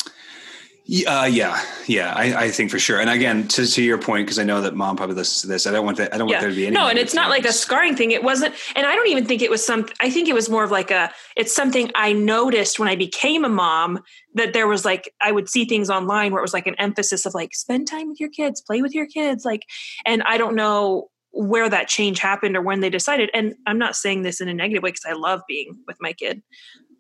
[1.07, 3.01] Uh, yeah, yeah, I, I think for sure.
[3.01, 5.65] And again, to, to your point, because I know that mom probably listens to this.
[5.65, 6.13] I don't want that.
[6.13, 6.75] I don't want there to be any.
[6.75, 8.11] no, and it's not like a scarring thing.
[8.11, 9.87] It wasn't, and I don't even think it was some.
[10.01, 11.13] I think it was more of like a.
[11.37, 14.01] It's something I noticed when I became a mom
[14.35, 17.27] that there was like I would see things online where it was like an emphasis
[17.27, 19.63] of like spend time with your kids, play with your kids, like.
[20.05, 23.31] And I don't know where that change happened or when they decided.
[23.35, 26.13] And I'm not saying this in a negative way because I love being with my
[26.13, 26.43] kid,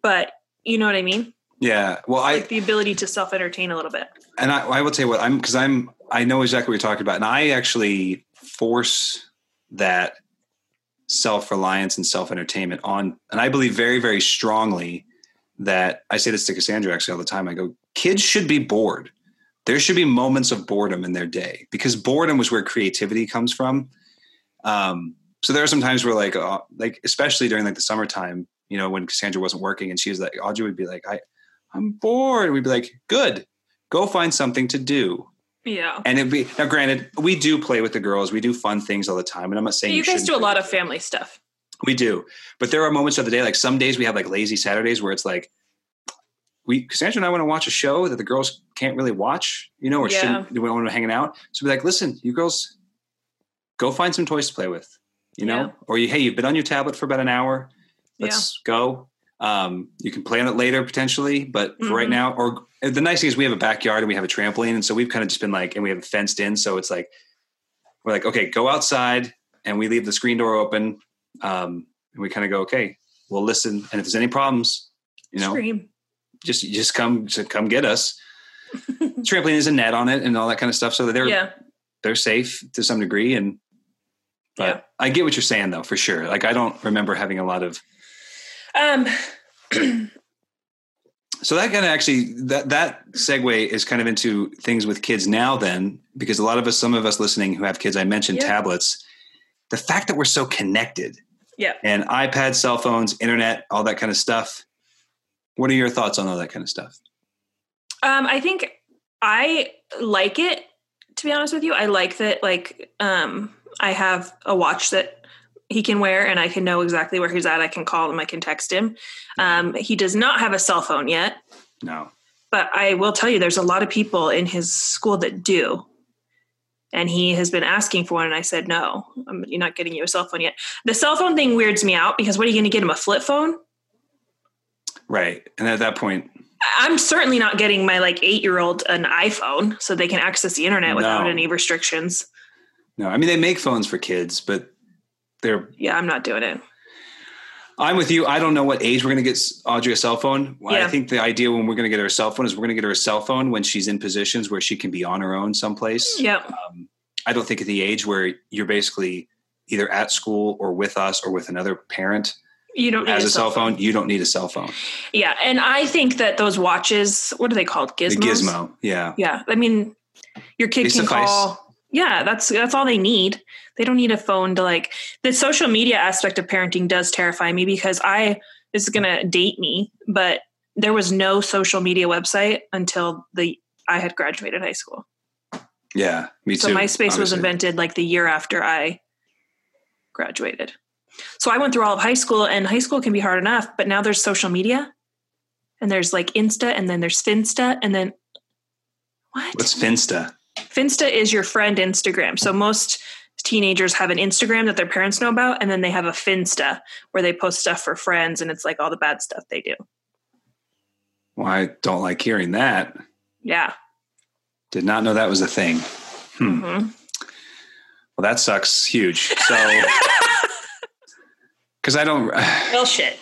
[0.02, 0.32] but
[0.64, 1.32] you know what I mean.
[1.60, 2.00] Yeah.
[2.08, 4.08] Well, I the ability to self entertain a little bit.
[4.36, 6.90] And I, I will tell you what I'm because I'm I know exactly what you're
[6.90, 9.30] talking about, and I actually force
[9.70, 10.14] that
[11.06, 15.06] self reliance and self entertainment on, and I believe very very strongly
[15.60, 17.46] that I say this to Cassandra actually all the time.
[17.46, 19.12] I go, kids should be bored.
[19.66, 23.52] There should be moments of boredom in their day because boredom was where creativity comes
[23.52, 23.88] from.
[24.64, 28.46] Um, so there are some times where like, uh, like especially during like the summertime,
[28.68, 31.20] you know, when Cassandra wasn't working and she was like, Audrey would be like, I,
[31.74, 32.52] I'm bored.
[32.52, 33.46] We'd be like, good,
[33.90, 35.28] go find something to do.
[35.64, 36.00] Yeah.
[36.04, 38.32] And it'd be now granted, we do play with the girls.
[38.32, 39.50] We do fun things all the time.
[39.52, 41.40] And I'm not saying you, you guys do a lot of family stuff.
[41.84, 42.24] We do.
[42.58, 45.02] But there are moments of the day, like some days we have like lazy Saturdays
[45.02, 45.50] where it's like
[46.66, 49.70] we Cassandra and I want to watch a show that the girls can't really watch,
[49.78, 50.20] you know, or Yeah.
[50.20, 51.36] shouldn't we want to hanging out.
[51.52, 52.76] So we're like, listen, you girls
[53.82, 54.88] go find some toys to play with,
[55.36, 55.62] you know?
[55.66, 55.70] Yeah.
[55.88, 57.68] Or you hey, you've been on your tablet for about an hour.
[58.20, 59.08] Let's go.
[59.40, 62.10] Um, you can play on it later potentially, but for right Mhm.
[62.10, 64.74] now, or the nice thing is we have a backyard and we have a trampoline,
[64.74, 66.90] and so we've kind of just been like, and we have fenced in, so it's
[66.90, 67.08] like
[68.04, 70.98] we're like, okay, go outside, and we leave the screen door open,
[71.40, 72.96] um, and we kind of go, okay,
[73.30, 74.90] we'll listen, and if there's any problems,
[75.32, 75.88] you know, Scream.
[76.44, 78.14] just just come to come get us.
[79.28, 81.28] trampoline is a net on it and all that kind of stuff, so that they're
[81.28, 81.50] yeah.
[82.04, 83.58] they're safe to some degree, and
[84.56, 84.80] but Yeah.
[84.98, 86.26] I get what you're saying though for sure.
[86.28, 87.80] Like I don't remember having a lot of
[88.74, 89.06] Um,
[91.42, 95.26] So that kind of actually that that segue is kind of into things with kids
[95.26, 95.56] now.
[95.56, 98.38] Then, because a lot of us, some of us listening who have kids, I mentioned
[98.38, 98.46] Yeah.
[98.46, 99.04] tablets.
[99.70, 101.16] The fact that we're so connected,
[101.58, 101.72] yeah.
[101.82, 104.64] and iPads, cell phones, internet, all that kind of stuff.
[105.56, 106.96] What are your thoughts on all that kind of stuff?
[108.04, 108.70] Um, I think
[109.20, 110.64] I like it.
[111.16, 112.40] To be honest with you, I like that.
[112.42, 115.24] Like, um, I have a watch that
[115.68, 117.60] he can wear, and I can know exactly where he's at.
[117.60, 118.20] I can call him.
[118.20, 118.96] I can text him.
[119.38, 121.36] Um, he does not have a cell phone yet,
[121.82, 122.10] No,
[122.50, 125.86] but I will tell you, there's a lot of people in his school that do.
[126.94, 129.94] And he has been asking for one, and I said, "No, I'm you're not getting
[129.94, 130.54] you a cell phone yet."
[130.84, 132.90] The cell phone thing weirds me out because what are you going to get him
[132.90, 133.56] a flip phone?
[135.08, 135.46] right.
[135.58, 136.30] And at that point,
[136.78, 140.54] I'm certainly not getting my like eight year old an iPhone so they can access
[140.54, 141.30] the internet without No.
[141.30, 142.26] any restrictions.
[142.98, 143.08] No.
[143.08, 144.70] I mean, they make phones for kids, but
[145.42, 145.68] they're.
[145.76, 146.60] Yeah, I'm not doing it.
[147.78, 148.26] I'm with you.
[148.26, 150.56] I don't know what age we're going to get Audrey a cell phone.
[150.60, 150.84] Yeah.
[150.84, 152.60] I think the idea when we're going to get her a cell phone is we're
[152.60, 155.04] going to get her a cell phone when she's in positions where she can be
[155.04, 156.20] on her own someplace.
[156.20, 156.52] Yep.
[156.52, 156.88] um,
[157.26, 159.28] I don't think at the age where you're basically
[159.68, 162.34] either at school or with us or with another parent
[162.74, 164.70] You don't has a cell phone, you don't need a cell phone.
[165.12, 167.96] Yeah, and I think that those watches, what are they called?
[167.96, 168.20] Gizmos.
[168.20, 169.14] The gizmo, yeah.
[169.16, 169.96] Yeah, I mean,
[170.58, 171.28] your kid They can suffice.
[171.28, 171.71] call.
[171.92, 173.40] Yeah, that's that's all they need.
[173.76, 174.92] They don't need a phone to like.
[175.22, 178.40] The social media aspect of parenting does terrify me because I
[178.72, 180.40] this is gonna date me, but
[180.74, 185.06] there was no social media website until the I had graduated high school.
[185.94, 186.74] Yeah, me So too.
[186.74, 189.00] So MySpace was invented like the year after I
[190.14, 190.72] graduated.
[191.38, 193.68] So I went through all of high school, and high school can be hard enough,
[193.76, 194.94] but now there's social media,
[195.82, 198.14] and there's like Insta, and then there's Finsta, and then
[199.32, 199.54] what?
[199.56, 200.34] What's Finsta?
[200.58, 202.38] Finsta is your friend Instagram.
[202.38, 202.98] So most
[203.44, 206.80] teenagers have an Instagram that their parents know about, and then they have a Finsta
[207.10, 209.74] where they post stuff for friends, and it's like all the bad stuff they do.
[211.36, 212.96] Well, I don't like hearing that.
[213.42, 213.72] Yeah.
[214.70, 215.78] Did not know that was a thing.
[216.38, 216.62] Hmm.
[216.64, 216.94] Mhm.
[218.16, 219.28] Well, that sucks huge.
[219.46, 219.56] So,
[221.82, 222.28] because I don't.
[222.72, 223.18] Well, shit.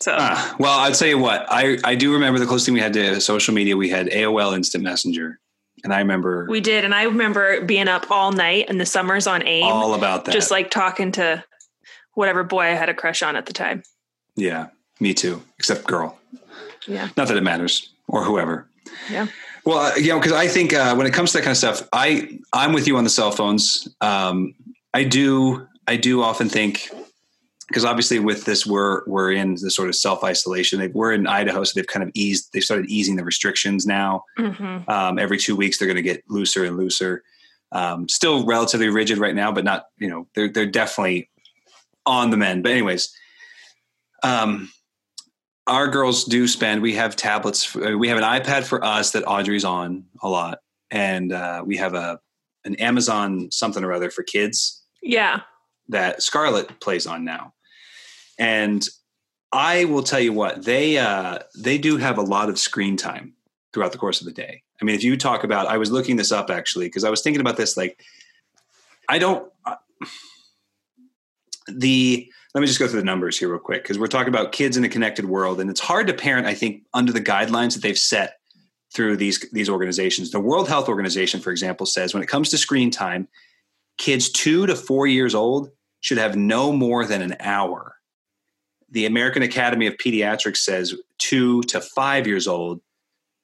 [0.00, 1.46] So Ah, well, I'll tell you what.
[1.48, 3.76] I I do remember the closest thing we had to social media.
[3.76, 5.40] We had AOL Instant Messenger,
[5.84, 9.26] and I remember we did, and I remember being up all night in the summers
[9.26, 9.64] on AIM.
[9.64, 10.32] all about that.
[10.32, 11.44] just like talking to
[12.14, 13.82] whatever boy I had a crush on at the time.
[14.36, 14.68] yeah,
[15.00, 15.42] me too.
[15.58, 16.18] Except girl.
[16.86, 17.08] Yeah.
[17.16, 18.66] Not that it matters, or whoever.
[19.10, 19.26] Yeah.
[19.64, 21.56] Well, uh, you know, because I think uh, when it comes to that kind of
[21.56, 23.88] stuff, I I'm with you on the cell phones.
[24.00, 24.54] Um,
[24.92, 26.90] I do I do often think
[27.68, 30.90] because obviously with this we're we're in the sort of self isolation.
[30.92, 32.52] We're in Idaho, so they've kind of eased.
[32.52, 34.24] They've started easing the restrictions now.
[34.38, 34.90] Mm-hmm.
[34.90, 37.22] Um, every two weeks, they're going to get looser and looser.
[37.72, 41.30] Um, still relatively rigid right now, but not you know they're they're definitely
[42.06, 42.62] on the mend.
[42.62, 43.12] But anyways,
[44.22, 44.70] um,
[45.66, 46.82] our girls do spend.
[46.82, 47.74] We have tablets.
[47.74, 50.58] uh, We have an iPad for us that Audrey's on a lot,
[50.90, 52.20] and uh, we have a
[52.64, 55.40] an Amazon something or other for kids Yeah.
[55.88, 57.54] That Scarlett plays on now.
[58.38, 58.86] And
[59.52, 63.34] I will tell you what they uh, they do have a lot of screen time
[63.72, 64.62] throughout the course of the day.
[64.80, 67.22] I mean, if you talk about, I was looking this up actually because I was
[67.22, 67.76] thinking about this.
[67.76, 68.00] Like,
[69.08, 69.76] I don't uh,
[71.68, 74.52] the let me just go through the numbers here real quick because we're talking about
[74.52, 76.46] kids in a connected world, and it's hard to parent.
[76.46, 78.38] I think under the guidelines that they've set
[78.92, 80.30] through these these organizations.
[80.30, 83.28] The World Health Organization, for example, says when it comes to screen time,
[83.98, 87.96] kids two to four years old should have no more than an hour.
[88.90, 92.80] The American Academy of Pediatrics says two to five years old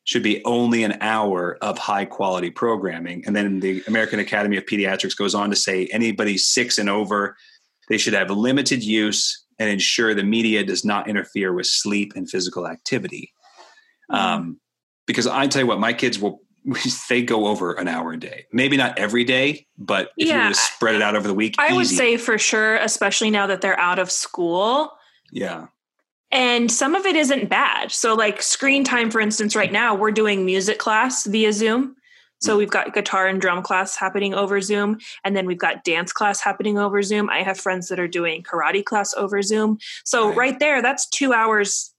[0.04, 3.22] should be only an hour of high quality programming.
[3.26, 7.36] And then the American Academy of Pediatrics goes on to say anybody six and over,
[7.88, 12.28] they should have limited use and ensure the media does not interfere with sleep and
[12.28, 13.32] physical activity.
[14.08, 14.58] Um,
[15.06, 16.40] because I tell you what, my kids will
[17.08, 18.46] they go over an hour a day.
[18.52, 21.34] Maybe not every day, but if you Yeah, were to spread it out over the
[21.34, 24.92] week, I would say for sure, especially now that they're out of school.
[25.32, 25.66] yeah,
[26.32, 27.90] And some of it isn't bad.
[27.92, 31.96] So, like screen time, for instance, right now, we're doing music class via Zoom.
[32.40, 32.58] So, mm.
[32.58, 34.98] we've got guitar and drum class happening over Zoom.
[35.24, 37.28] And then we've got dance class happening over Zoom.
[37.30, 39.78] I have friends that are doing karate class over Zoom.
[40.04, 40.36] So, Right.
[40.36, 41.92] right, there, that's two hours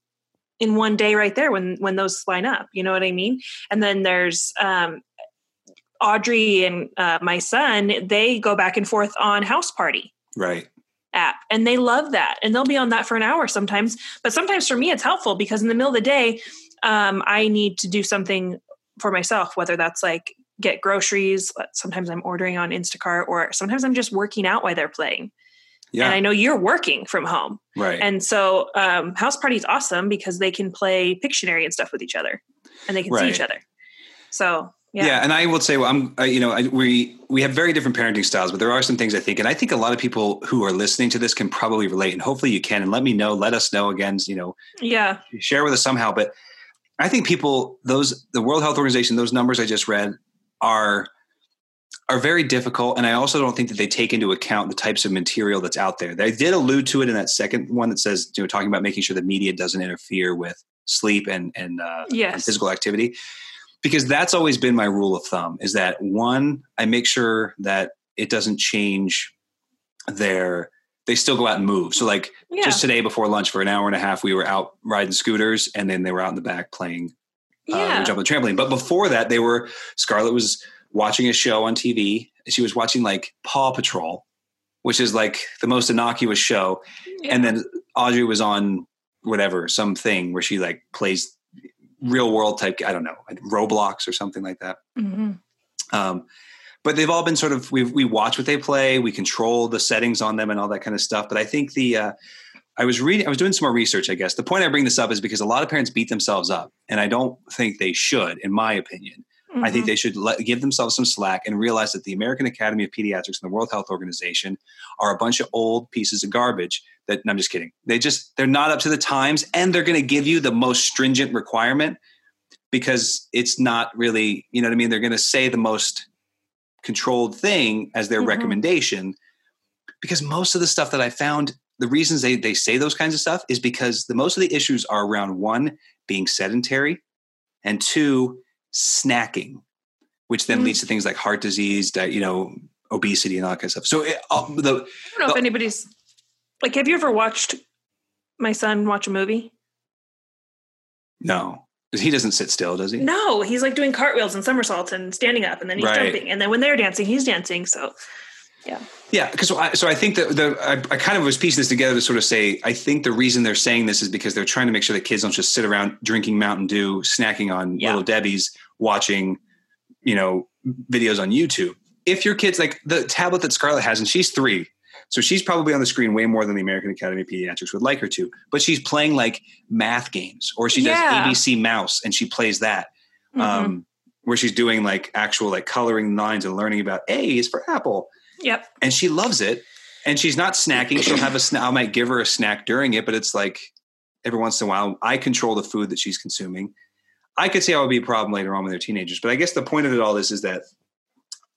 [0.62, 3.40] in one day right there when when those line up you know what i mean?
[3.70, 5.02] And then there's um
[6.00, 10.68] audrey and uh, my son they go back and forth on Houseparty right.
[11.12, 13.96] app and they love that and they'll be on that for an hour sometimes.
[14.22, 16.40] But sometimes for me it's helpful because in the middle of the day
[16.84, 18.58] um, i need to do something
[19.00, 23.94] for myself whether that's like get groceries sometimes i'm ordering on instacart or sometimes i'm
[23.94, 25.30] just working out while they're playing
[25.92, 28.00] Yeah, and i know you're working from home right.
[28.00, 32.14] and so um, Houseparty is awesome because they can play pictionary and stuff with each
[32.14, 32.42] other
[32.88, 33.60] and they can see each other
[34.30, 35.06] so yeah.
[35.06, 37.72] yeah, and I will say, well, I'm, uh, you know, I, we we have very
[37.72, 39.94] different parenting styles, but there are some things I think, and I think a lot
[39.94, 42.82] of people who are listening to this can probably relate, and hopefully you can.
[42.82, 46.12] And let me know, let us know again, you know, yeah share with us somehow.
[46.12, 46.32] But
[46.98, 50.12] I think people, those the World Health Organization, those numbers I just read
[50.60, 51.06] are
[52.08, 55.04] are very difficult, and I also don't think that they take into account the types
[55.04, 56.14] of material that's out there.
[56.14, 58.82] They did allude to it in that second one that says, you know, talking about
[58.82, 63.14] making sure the media doesn't interfere with sleep and and, uh, and physical activity,
[63.82, 65.58] because that's always been my rule of thumb.
[65.60, 69.32] Is that one, I make sure that it doesn't change
[70.06, 70.70] their.
[71.06, 71.94] They still go out and move.
[71.94, 74.46] So like yeah just today before lunch for an hour and a half we were
[74.46, 77.12] out riding scooters and then they were out in the back playing
[77.72, 81.32] uh, yeah were jumping the trampoline but before that they were scarlett was watching a
[81.32, 84.24] show on tv she was watching like paw patrol
[84.82, 86.82] which is like the most innocuous show
[87.28, 87.64] and then
[87.96, 88.86] audrey was on
[89.22, 91.36] whatever something where she like plays
[92.02, 95.38] real world type i don't know like roblox or something like that Mhm.
[95.92, 96.26] um,
[96.84, 99.78] but they've all been sort of we we watch what they play, we control the
[99.78, 101.28] settings on them and all that kind of stuff.
[101.28, 102.12] But I think the uh,
[102.76, 104.10] I was reading, I was doing some more research.
[104.10, 106.08] I guess the point I bring this up is because a lot of parents beat
[106.08, 109.24] themselves up, and I don't think they should, in my opinion.
[109.56, 109.88] I think Mhm.
[109.88, 113.40] they should let, give themselves some slack and realize that the American Academy of Pediatrics
[113.42, 114.56] and the World Health Organization
[114.98, 116.82] are a bunch of old pieces of garbage.
[117.08, 117.72] That no, I'm just kidding.
[117.84, 120.52] They just they're not up to the times, and they're going to give you the
[120.52, 121.98] most stringent requirement
[122.70, 124.88] because it's not really you know what I mean.
[124.90, 126.06] They're going to say the most
[126.82, 128.26] controlled thing as their Mhm.
[128.28, 129.14] recommendation
[130.00, 131.54] because most of the stuff that I found.
[131.78, 134.54] The reasons they, they say those kinds of stuff is because the most of the
[134.54, 137.02] issues are around one being sedentary
[137.64, 138.40] and two
[138.72, 139.62] snacking,
[140.28, 140.64] which then Mm.
[140.64, 142.54] leads to things like heart disease, di- you know,
[142.90, 143.86] obesity, and all that kind of stuff.
[143.86, 145.34] So, it, uh, the I don't know if Oh.
[145.34, 145.86] anybody's
[146.62, 147.54] like, have you ever watched
[148.38, 149.52] my son watch a movie?
[151.24, 152.98] no, he doesn't sit still, does he?
[152.98, 155.94] No, he's like doing cartwheels and somersaults and standing up, and then he's Right.
[156.12, 157.64] jumping, and then when they're dancing, he's dancing.
[157.66, 157.92] So,
[158.66, 161.36] Yeah, yeah because so I, so I think that the I, I kind of was
[161.36, 164.08] piecing this together to sort of say I think the reason they're saying this is
[164.08, 167.00] because they're trying to make sure that kids don't just sit around drinking Mountain Dew,
[167.02, 167.88] snacking on Yeah.
[167.90, 169.38] Little Debbie's, watching,
[170.02, 170.48] you know,
[170.90, 171.74] videos on YouTube.
[172.06, 174.68] If your kids like the tablet that Scarlett has, and she's three,
[175.08, 177.82] so she's probably on the screen way more than the American Academy of Pediatrics would
[177.82, 178.30] like her to.
[178.50, 181.24] But she's playing like math games, or she Yeah.
[181.24, 182.88] does ABC Mouse, and she plays that
[183.36, 183.40] mhm.
[183.40, 183.86] um,
[184.24, 188.08] where she's doing like actual like coloring lines and learning about A is for apple
[188.42, 189.62] yep, and she loves it
[190.04, 192.94] and she's not snacking she'll have a snack i might give her a snack during
[192.94, 193.60] it but it's like
[194.24, 196.72] every once in a while i control the food that she's consuming
[197.36, 199.36] i could say i would be a problem later on when they're teenagers but i
[199.36, 200.62] guess the point of it all is is that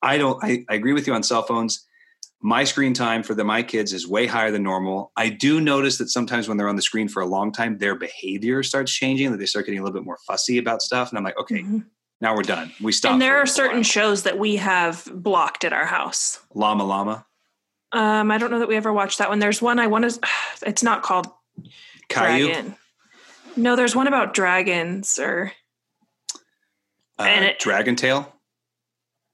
[0.02, 1.86] i don't i, I agree with you on cell phones
[2.42, 5.12] my screen time for the my kids is way higher than normal.
[5.18, 7.96] I do notice that sometimes when they're on the screen for a long time, their
[7.96, 9.32] behavior starts changing.
[9.32, 11.64] That they start getting a little bit more fussy about stuff, and I'm like, okay,
[11.64, 11.86] Mhm.
[12.26, 12.72] Now we're done.
[12.82, 13.12] We stop.
[13.14, 16.40] And there are certain shows that we have blocked at our house.
[16.56, 17.24] Llama Llama,
[17.92, 19.38] Um, I don't know that we ever watched that one.
[19.38, 20.20] There's one I want to.
[20.66, 21.28] It's not called
[22.10, 22.76] Caillou, Dragon.
[23.56, 25.52] No, there's one about dragons, or
[27.20, 28.32] uh, and it- Dragon Tail.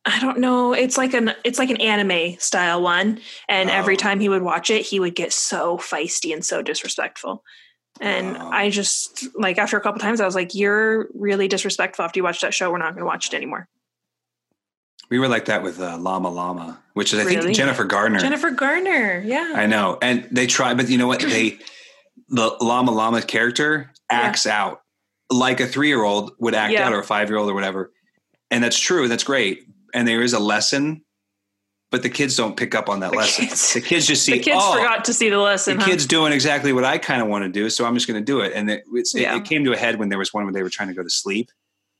[0.03, 0.73] I don't know.
[0.73, 3.97] It's like an it's like an anime style one, and every Oh.
[3.97, 7.43] time he would watch it, he would get so feisty and so disrespectful.
[8.01, 8.49] And Oh.
[8.51, 12.03] I just like after a couple times, I was like, "You're really disrespectful.
[12.03, 13.67] After you watch that show, we're not going to watch it anymore."
[15.09, 17.41] We were like that with uh, Llama Llama, which is I Really?
[17.41, 18.19] think Jennifer Gardner.
[18.19, 21.19] Jennifer Garner, yeah, I know, and they try, but you know what?
[21.19, 21.59] They
[22.29, 24.81] the Llama Llama character acts out
[25.29, 26.87] like a three year old would act Yeah.
[26.87, 27.91] out, or a five year old, or whatever.
[28.49, 29.07] And that's true.
[29.07, 29.65] That's great.
[29.93, 31.03] And there is a lesson,
[31.91, 33.45] but the kids don't pick up on that The lesson.
[33.47, 34.31] kids- the kids just see.
[34.33, 35.77] the kids oh, forgot to see the lesson.
[35.77, 35.89] the huh?
[35.89, 38.25] kid's doing exactly what I kind of want to do, so I'm just going to
[38.25, 38.53] do it.
[38.55, 39.35] And it, it's, it- Yeah.
[39.37, 41.03] it came to a head when there was one where they were trying to go
[41.03, 41.51] to sleep,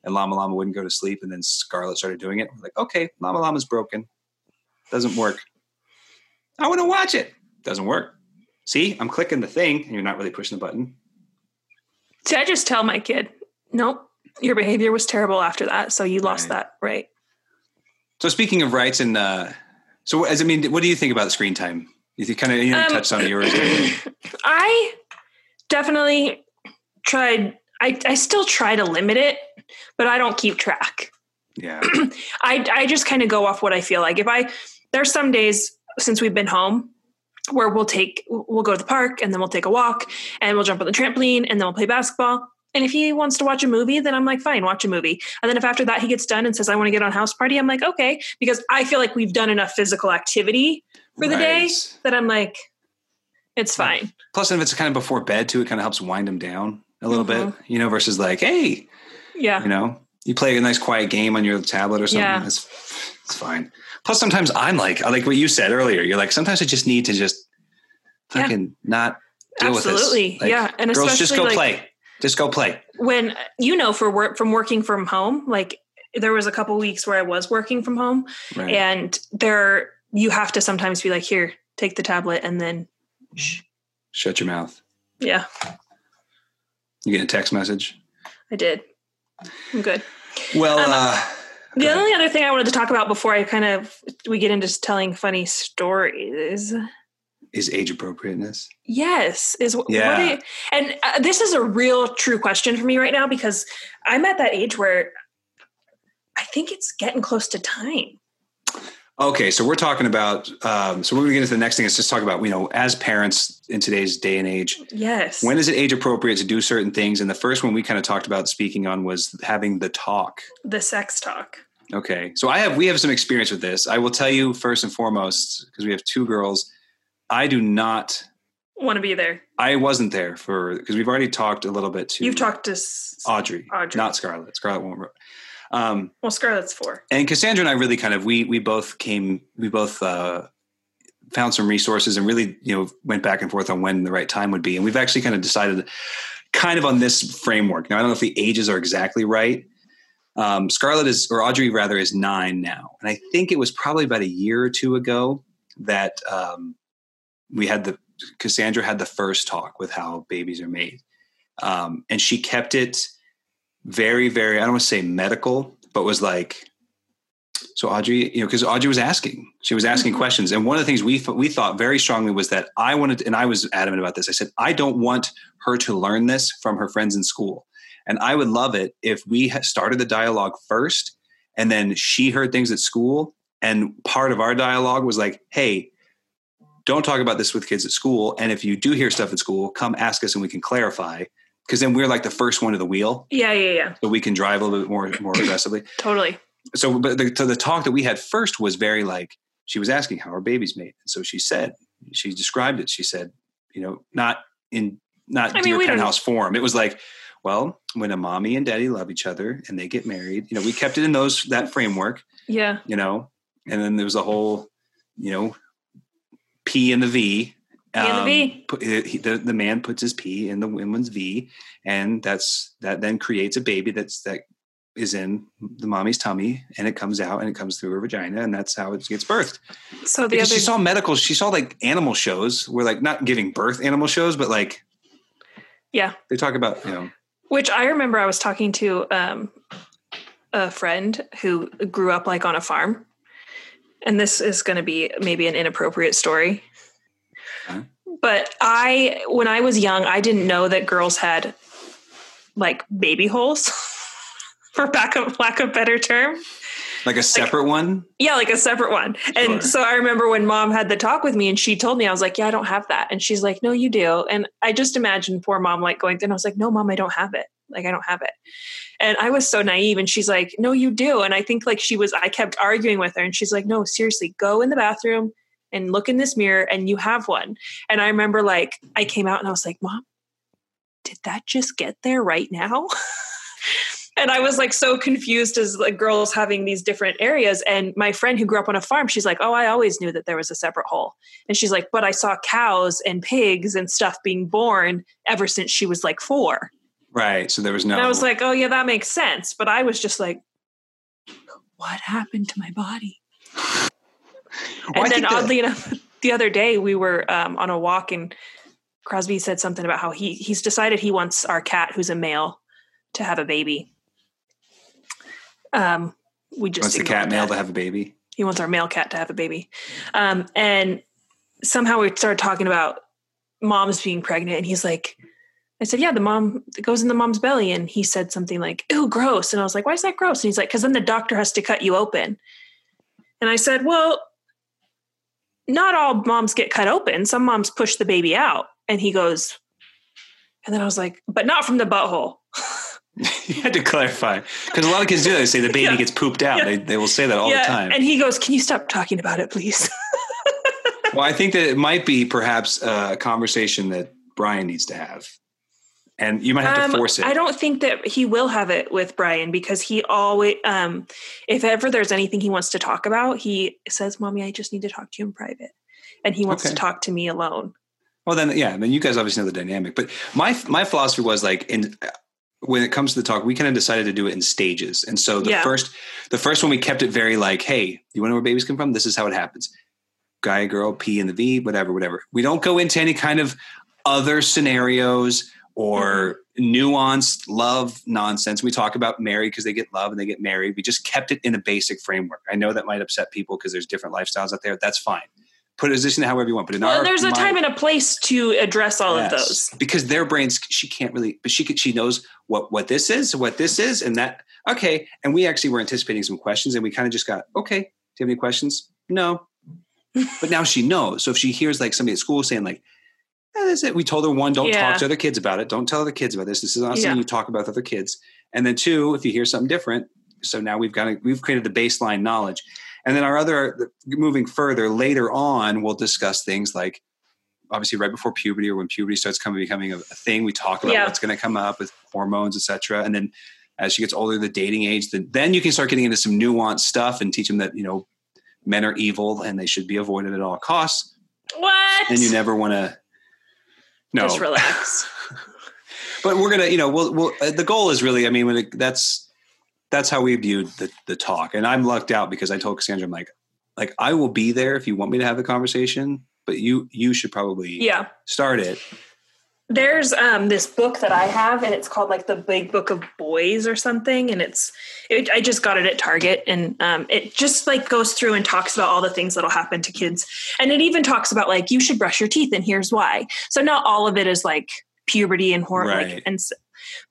[0.04, 2.50] and Llama Llama wouldn't go to sleep, and then Scarlett started doing it.
[2.62, 4.08] Like, okay, Llama Llama's broken,
[4.90, 5.40] doesn't work.
[6.58, 7.34] I want to watch it.
[7.64, 8.16] Doesn't work.
[8.66, 10.96] See, I'm clicking the thing, and you're not really pushing the button.
[12.26, 13.30] See, I just tell my kid,
[13.74, 14.08] "Nope,
[14.42, 16.56] your behavior was terrible after that, so you lost Right.
[16.58, 17.08] that right."
[18.22, 19.50] So speaking of rights, and uh,
[20.12, 21.88] so as I mean, what do you think about screen time?
[22.18, 23.50] You kind of you know, Um, touched on yours.
[24.44, 24.94] I
[25.70, 26.44] definitely
[27.06, 27.58] tried.
[27.82, 29.38] I, I still try to limit it,
[29.98, 31.12] but I don't keep track.
[31.56, 31.80] yeah,
[32.44, 34.20] I I just kind of go off what I feel like.
[34.20, 34.50] If I
[34.92, 36.90] there's some days since we've been home
[37.54, 40.58] where we'll take we'll go to the park and then we'll take a walk and
[40.58, 42.50] we'll jump on the trampoline and then we'll play basketball.
[42.74, 45.22] And if he wants to watch a movie, then I'm like, fine, watch a movie.
[45.42, 47.12] And then if after that he gets done and says, I want to get on
[47.12, 50.84] Houseparty, I'm like, okay, because I feel like we've done enough physical activity
[51.18, 51.70] for the day
[52.04, 52.58] that I'm like,
[53.56, 54.14] it's fine.
[54.34, 56.82] Plus, if it's kind of before bed too, it kind of helps wind him down
[57.02, 57.56] a little bit, Mhm.
[57.68, 58.88] you know, versus like, hey,
[59.36, 59.62] Yeah.
[59.62, 62.22] you know, you play a nice quiet game on your tablet or something.
[62.22, 62.46] Yeah.
[62.46, 62.66] It's,
[63.26, 63.72] it's fine.
[64.06, 66.02] Plus, sometimes I'm like, I like what you said earlier.
[66.02, 67.48] You're like, sometimes I just need to just
[68.34, 68.44] Yeah.
[68.44, 69.18] fucking not
[69.60, 70.24] deal Absolutely.
[70.24, 70.42] with this.
[70.42, 70.72] Like, yeah.
[70.80, 71.90] And girls, just go like, play.
[72.22, 72.82] Just go play.
[72.98, 75.80] when you know for work from working from home like
[76.14, 78.74] there was a couple weeks where i was working from home Right.
[78.76, 82.88] and there you have to sometimes be like here take the tablet and then
[83.36, 83.62] shh.
[84.12, 84.80] Shut your mouth.
[85.20, 85.46] yeah
[87.06, 88.00] You get a text message.
[88.52, 88.82] i did
[89.74, 90.04] i'm good
[90.56, 91.20] Well, Um, uh,
[91.78, 93.96] the only other thing i wanted to talk about before i kind of
[94.28, 96.74] we get into telling funny stories
[97.54, 98.70] is age appropriateness.
[98.86, 100.40] yes is Yeah.
[100.72, 103.66] and uh, this is a real true question for me right now because
[104.06, 105.12] i'm at that age where
[106.38, 108.20] i think it's getting close to time
[109.20, 110.50] Okay, so we're talking about.
[110.66, 111.86] Um, so we're going to get into the next thing.
[111.86, 114.80] Is just talk about you know as parents in today's day and age.
[114.92, 117.22] yes When is it age appropriate to do certain things?
[117.22, 120.42] And the first one we kind of talked about speaking on was having the talk.
[120.64, 121.58] the sex talk
[121.94, 123.86] Okay, so I have we have some experience with this.
[123.86, 126.72] I will tell you first and foremost because we have two girls.
[127.32, 128.24] I do not.
[128.76, 132.10] want to be there I wasn't there for because we've already talked a little bit
[132.10, 132.26] to.
[132.26, 132.76] You've talked to
[133.26, 133.98] Audrey, Audrey.
[133.98, 134.56] not Scarlett.
[134.56, 135.00] Scarlett won't.
[135.72, 137.06] Um, well, Scarlett's four.
[137.12, 140.48] and Cassandra and I really kind of we we both came we both uh,
[141.32, 144.28] found some resources and really you know went back and forth on when the right
[144.28, 145.88] time would be, and we've actually kind of decided
[146.52, 147.90] kind of on this framework.
[147.90, 149.64] Now I don't know if the ages are exactly right.
[150.36, 154.04] Um, Scarlett is or Audrey rather is nine now, and I think it was probably
[154.06, 155.44] about a year or two ago
[155.78, 156.76] that um,
[157.54, 157.98] we had the
[158.38, 161.00] Cassandra had the first talk with how babies are made,
[161.64, 163.08] um, and she kept it
[163.86, 166.70] very, very, I don't want to say medical, but was like,
[167.76, 170.18] so Audrey, you know, because Audrey was asking, she was asking Mhm.
[170.18, 172.94] questions, and one of the things we th- we thought very strongly was that I
[172.96, 174.30] wanted, and I was adamant about this.
[174.30, 175.32] I said I don't want
[175.66, 177.66] her to learn this from her friends in school,
[178.06, 181.18] and I would love it if we started the dialogue first,
[181.58, 185.91] and then she heard things at school, and part of our dialogue was like, hey.
[186.86, 188.36] Don't talk about this with kids at school.
[188.40, 191.26] And if you do hear stuff at school, come ask us and we can clarify.
[191.68, 193.94] Because then we're like the first one to the wheel Yeah, yeah, yeah.
[194.04, 195.84] so we can drive a little bit more more aggressively.
[195.98, 196.38] Totally.
[196.76, 199.90] So, but the, so the talk that we had first was very like she was
[199.90, 201.74] asking how her baby's made, and so she said
[202.14, 202.90] she described it.
[202.90, 203.32] She said,
[203.74, 204.40] you know, not
[204.72, 206.56] in not I mean, dear penthouse form.
[206.56, 207.00] It was like,
[207.44, 210.66] well, when a mommy and daddy love each other and they get married, you know,
[210.66, 212.80] we kept it in those that framework, Yeah.
[212.86, 213.30] you know,
[213.68, 214.68] and then there was a whole,
[215.18, 215.56] you know,
[216.72, 217.56] P and the V.
[217.94, 218.66] And the V.
[218.68, 221.50] Put, he, the, the man puts his P in the woman's V,
[221.86, 224.42] and that's that then creates a baby that's that
[224.96, 225.46] is in
[225.78, 228.76] the mommy's tummy and it comes out and it comes through her vagina and that's
[228.76, 229.58] how it gets birthed.
[230.04, 233.24] So the Because other she saw medical, she saw like animal shows where like not
[233.24, 234.84] giving birth animal shows, but like
[235.94, 237.10] yeah, they talk about, you know,
[237.50, 239.52] which I remember I was talking to um,
[240.54, 243.06] a friend who grew up like on a farm,
[244.06, 246.64] and this is going to be maybe an inappropriate story.
[248.22, 251.56] But I, when I was young, I didn't know that girls had
[252.56, 253.70] like baby holes,
[254.74, 256.36] for lack of lack of better term.
[257.06, 258.04] like a separate one.
[258.20, 259.16] Yeah, like a separate one.
[259.36, 259.62] And Sure.
[259.62, 262.12] so I remember when mom had the talk with me and she told me, I
[262.12, 263.08] was like, Yeah, I don't have that.
[263.10, 264.26] And she's like, No, you do.
[264.30, 266.90] And I just imagined poor mom like going through and I was like, No, mom,
[266.92, 267.48] I don't have it.
[267.70, 268.32] Like, I don't have it.
[269.02, 269.98] And I was so naive.
[269.98, 271.22] And she's like, No, you do.
[271.22, 273.84] And I think like she was, I kept arguing with her and she's like, No,
[273.84, 275.34] seriously, go in the bathroom
[275.72, 277.56] and look in this mirror and you have one.
[277.90, 280.06] And I remember like I came out and I was like, Mom,
[281.04, 282.88] did that just get there right now?
[284.18, 287.64] and I was like so confused as like girls having these different areas.
[287.68, 290.12] And my friend who grew up on a farm, she's like, Oh, I always knew
[290.12, 291.14] that there was a separate hole.
[291.48, 295.72] And she's like, But I saw cows and pigs and stuff being born ever since
[295.72, 296.72] she was like four.
[297.12, 297.52] Right.
[297.52, 299.54] So there was no And I was like, Oh, yeah, that makes sense.
[299.54, 300.42] But I was just like,
[301.76, 303.20] What happened to my body?
[303.54, 303.90] Well,
[304.96, 307.78] I and then think that- oddly enough, the other day we were um, on a
[307.78, 308.34] walk and
[309.06, 312.60] Crosby said something about how he he's decided he wants our cat, who's a male,
[313.14, 313.94] to have a baby.
[315.74, 316.16] Um,
[316.58, 318.16] we just wants the cat male to have a baby.
[318.36, 319.70] He wants our male cat to have a baby,
[320.14, 321.02] um, and
[321.64, 323.00] somehow we started talking about
[323.62, 325.18] moms being pregnant, and he's like.
[325.82, 327.72] I said, yeah, the mom it goes in the mom's belly.
[327.72, 329.52] And he said something like, ew, gross.
[329.52, 330.44] And I was like, why is that gross?
[330.44, 332.38] And he's like, because then the doctor has to cut you open.
[333.42, 334.22] And I said, well,
[335.68, 337.26] not all moms get cut open.
[337.26, 338.68] Some moms push the baby out.
[338.88, 339.58] And he goes,
[340.66, 342.36] and then I was like, but not from the butthole.
[343.46, 345.32] you had to clarify because a lot of kids do.
[345.32, 345.40] that.
[345.40, 345.96] They say the baby Yeah.
[345.96, 346.60] gets pooped out.
[346.60, 346.66] Yeah.
[346.66, 347.92] They, they will say that all the time.
[347.92, 349.90] And he goes, can you stop talking about it, please?
[351.14, 355.28] well, I think that it might be perhaps a conversation that Brian needs to have,
[356.22, 357.26] and you might have Um, to force it.
[357.26, 361.08] I don't think that he will have it with Brian because he always, um,
[361.48, 364.84] if ever there's anything he wants to talk about, he says, Mommy, I just need
[364.84, 365.72] to talk to you in private.
[366.24, 366.76] And he wants Okay.
[366.76, 367.74] to talk to me alone.
[368.26, 368.78] Well, then, yeah.
[368.78, 369.96] Then you guys obviously know the dynamic.
[369.96, 371.98] But my my philosophy was like, in
[372.60, 375.04] when it comes to the talk, we kind of decided to do it in stages.
[375.04, 375.64] And so the Yeah.
[375.64, 375.92] first
[376.30, 378.64] the first one we kept it very like, hey, you want to know where babies
[378.64, 378.94] come from?
[378.94, 379.74] This is how it happens.
[380.42, 382.24] Guy, girl, P and the V, whatever, whatever.
[382.32, 383.56] We don't go into any kind of
[384.06, 386.74] other scenarios or mm-hmm.
[386.74, 388.64] nuanced love nonsense.
[388.64, 390.76] We talk about married because they get love and they get married.
[390.76, 392.42] We just kept it in a basic framework.
[392.52, 394.78] I know that might upset people because there's different lifestyles out there.
[394.82, 395.22] That's fine.
[395.78, 396.68] Put it in however you want.
[396.68, 399.32] But in Well, our there's a mind- time and a place to address all of
[399.32, 399.72] those.
[399.80, 403.36] because their brains she can't really but she could she knows what what this is
[403.36, 406.92] what this is and that okay and we actually were anticipating some questions and we
[406.92, 407.86] kind of just got okay do
[408.20, 409.48] you have any questions no
[410.40, 412.84] but now she knows so if she hears like somebody at school saying like
[413.56, 414.90] eh, that's it we told her one don't Yeah.
[414.92, 416.96] talk to other kids about it don't tell other kids about this this is not
[416.98, 417.16] something Yeah.
[417.16, 418.18] you talk about with other kids
[418.54, 420.08] and then two if you hear something different
[420.44, 422.64] so now we've got to, we've created the baseline knowledge
[423.06, 427.02] and then our other moving further later on we'll discuss things like
[427.72, 430.84] obviously right before puberty or when puberty starts coming becoming a, a thing we talk
[430.84, 431.06] about Yeah.
[431.06, 433.32] what's going to come up with hormones etc and then
[433.80, 436.40] as she gets older the dating age then, then you can start getting into some
[436.40, 438.08] nuanced stuff and teach them that you know
[438.66, 441.16] men are evil and they should be avoided at all costs
[441.58, 442.10] What?
[442.12, 442.98] and you never want to
[444.14, 445.10] no Just relax.
[446.24, 448.58] but we're gonna you know we'll, we'll uh, the goal is really i mean when
[448.58, 449.30] it, that's
[449.90, 453.06] that's how we viewed the, the talk and i'm lucked out because i told cassandra
[453.06, 453.30] i'm like
[453.78, 456.88] like i will be there if you want me to have the conversation but you
[456.92, 458.08] you should probably yeah.
[458.26, 458.80] start it
[459.74, 463.04] There's um this book that I have and it's called like the Big Book of
[463.18, 464.72] Boys or something and it's
[465.10, 468.46] it, I just got it at Target and um it just like goes through and
[468.46, 470.26] talks about all the things that'll happen to kids
[470.60, 473.26] and it even talks about like you should brush your teeth and here's why.
[473.50, 474.70] So not all of it is like
[475.08, 476.14] puberty and hormone Right.
[476.16, 476.40] like and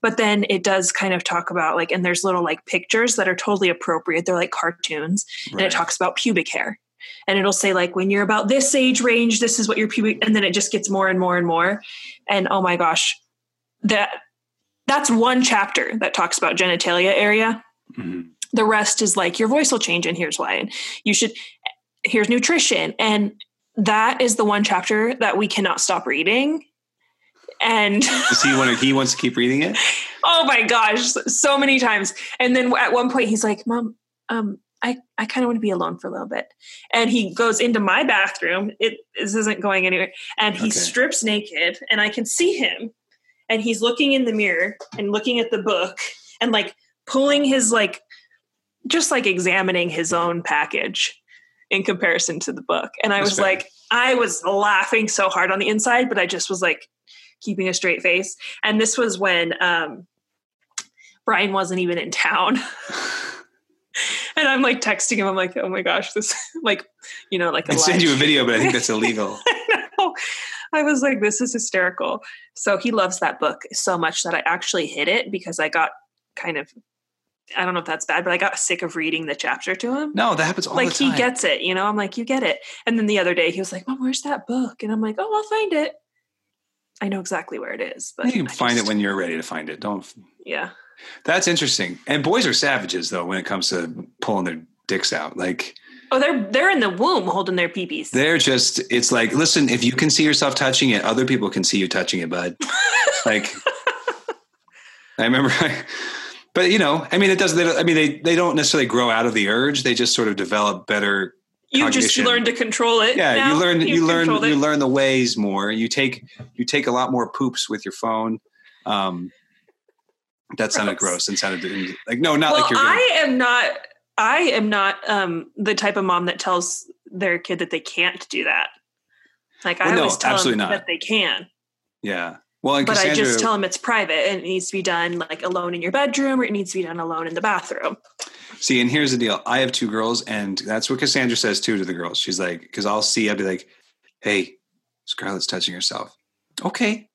[0.03, 3.29] but then it does kind of talk about like and there's little like pictures that
[3.29, 4.27] are totally appropriate.
[4.27, 6.79] They're like cartoons and it talks about pubic hair
[7.27, 10.19] and it'll say like when you're about this age range this is what your pubic
[10.25, 11.83] and then it just gets more and more and more.
[12.29, 13.17] And oh my gosh
[13.83, 14.11] that
[14.87, 17.65] that's one chapter that talks about genitalia area.
[17.99, 18.31] Mhm.
[18.53, 20.55] the rest is like your voice will change and here's why.
[20.55, 20.73] And
[21.05, 21.33] you should
[22.03, 22.95] here's nutrition.
[22.99, 23.33] And
[23.77, 26.65] that is the one chapter that we cannot stop reading.
[27.63, 29.77] And Does he want to he wants to keep reading it?
[30.25, 32.15] Oh my gosh so many times.
[32.39, 33.97] And then at one point he's like mom
[34.29, 36.49] um i i kind of want to be alone for a little bit
[36.93, 40.71] and he goes into my bathroom it this isn't going anywhere and he Okay.
[40.71, 42.91] strips naked and i can see him
[43.49, 45.99] and he's looking in the mirror and looking at the book
[46.41, 46.75] and like
[47.07, 48.01] pulling his like
[48.87, 51.21] just like examining his own package
[51.71, 52.91] in comparison to the book.
[53.05, 53.47] And I That's was fair.
[53.47, 56.89] like, I was laughing so hard on the inside, but I just was like
[57.43, 58.37] keeping a straight face.
[58.65, 60.07] And this was when um,
[61.25, 62.59] Brian wasn't even in town.
[64.37, 65.27] and I'm like texting him.
[65.27, 66.87] I'm like, oh my gosh, this like,
[67.31, 69.39] you know, like a I send you a video, but I think that's illegal.
[69.47, 70.13] I.
[70.73, 72.23] I was like, this is hysterical.
[72.55, 75.91] So he loves that book so much that I actually hid it because I got
[76.37, 76.73] kind of,
[77.57, 79.95] I don't know if that's bad, but I got sick of reading the chapter to
[80.01, 80.13] him.
[80.15, 81.09] No, that happens all like the time.
[81.09, 81.87] Like he gets it, you know.
[81.87, 82.61] I'm like, you get it.
[82.87, 84.85] And then the other day he was like, Mom, where's that book?
[84.85, 85.95] And I'm like, Oh, I'll find it.
[87.01, 89.17] I know exactly where it is, but you can I find just- it when you're
[89.17, 89.81] ready to find it.
[89.81, 90.07] Don't.
[90.47, 90.71] yeah.
[91.25, 91.99] That's interesting.
[92.07, 95.37] And boys are savages though when it comes to pulling their dicks out.
[95.37, 95.75] Like
[96.13, 98.11] Oh, they're they're in the womb holding their peepees.
[98.11, 98.81] they're just.
[98.91, 101.87] It's like, listen, if you can see yourself touching it, other people can see you
[101.87, 102.57] touching it, bud.
[103.27, 103.55] like
[105.19, 105.51] I remember.
[105.53, 105.85] I,
[106.55, 107.79] but you know, I mean, it doesn't.
[107.79, 109.85] I mean, they they don't necessarily grow out of the urge.
[109.85, 111.35] They just sort of develop better
[111.71, 112.25] you just cognition.
[112.25, 113.17] learn to control it.
[113.17, 113.53] yeah now.
[113.53, 116.25] you learn you You've learn you learn the ways more you take
[116.57, 118.41] you take a lot more poops with your phone
[118.87, 119.31] um
[120.59, 121.11] that sounded Gross.
[121.11, 121.65] gross and sounded
[122.07, 123.71] like no not well, like you're gonna, I am not.
[124.19, 128.29] I am not um, the type of mom that tells their kid that they can't
[128.29, 128.69] do that.
[129.65, 130.77] Like I Well, no, always tell absolutely them not.
[130.77, 131.47] that they can,
[132.03, 135.19] yeah well but I just tell them it's private and it needs to be done
[135.19, 137.97] like alone in your bedroom or it needs to be done alone in the bathroom.
[138.59, 141.79] see and here's the deal i have two girls and that's what cassandra says too
[141.79, 143.67] to the girls she's like because i'll see i'll be like
[144.21, 144.55] hey
[145.07, 146.15] scarlett's touching herself
[146.65, 147.09] okay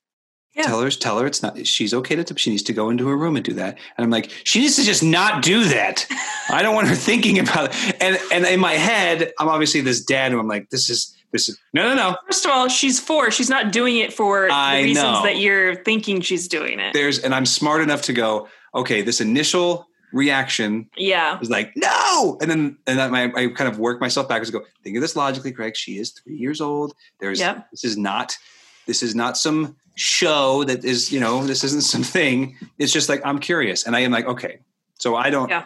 [0.55, 0.63] Yeah.
[0.63, 1.67] Tell her, tell her it's not.
[1.67, 2.37] She's okay to.
[2.37, 3.77] She needs to go into her room and do that.
[3.97, 6.05] And I'm like, she needs to just not do that.
[6.49, 7.95] I don't want her thinking about it.
[8.01, 11.49] And and in my head, I'm obviously this dad who I'm like, this is this
[11.49, 12.17] is no no no.
[12.27, 13.31] First of all, she's four.
[13.31, 15.23] She's not doing it for I the reasons know.
[15.23, 16.93] that you're thinking she's doing it.
[16.93, 18.47] There's and I'm smart enough to go.
[18.73, 21.37] Okay, this initial reaction yeah.
[21.37, 24.49] was like no, and then and then I, I kind of work myself backwards.
[24.51, 25.75] and Go think of this logically, Craig.
[25.75, 26.95] She is three years old.
[27.19, 27.69] There's Yep.
[27.71, 28.37] this is not
[28.87, 32.55] this is not some show that is you know this isn't something.
[32.77, 34.59] It's just like I'm curious, and I am like okay.
[34.99, 35.49] So I don't.
[35.49, 35.65] Yeah.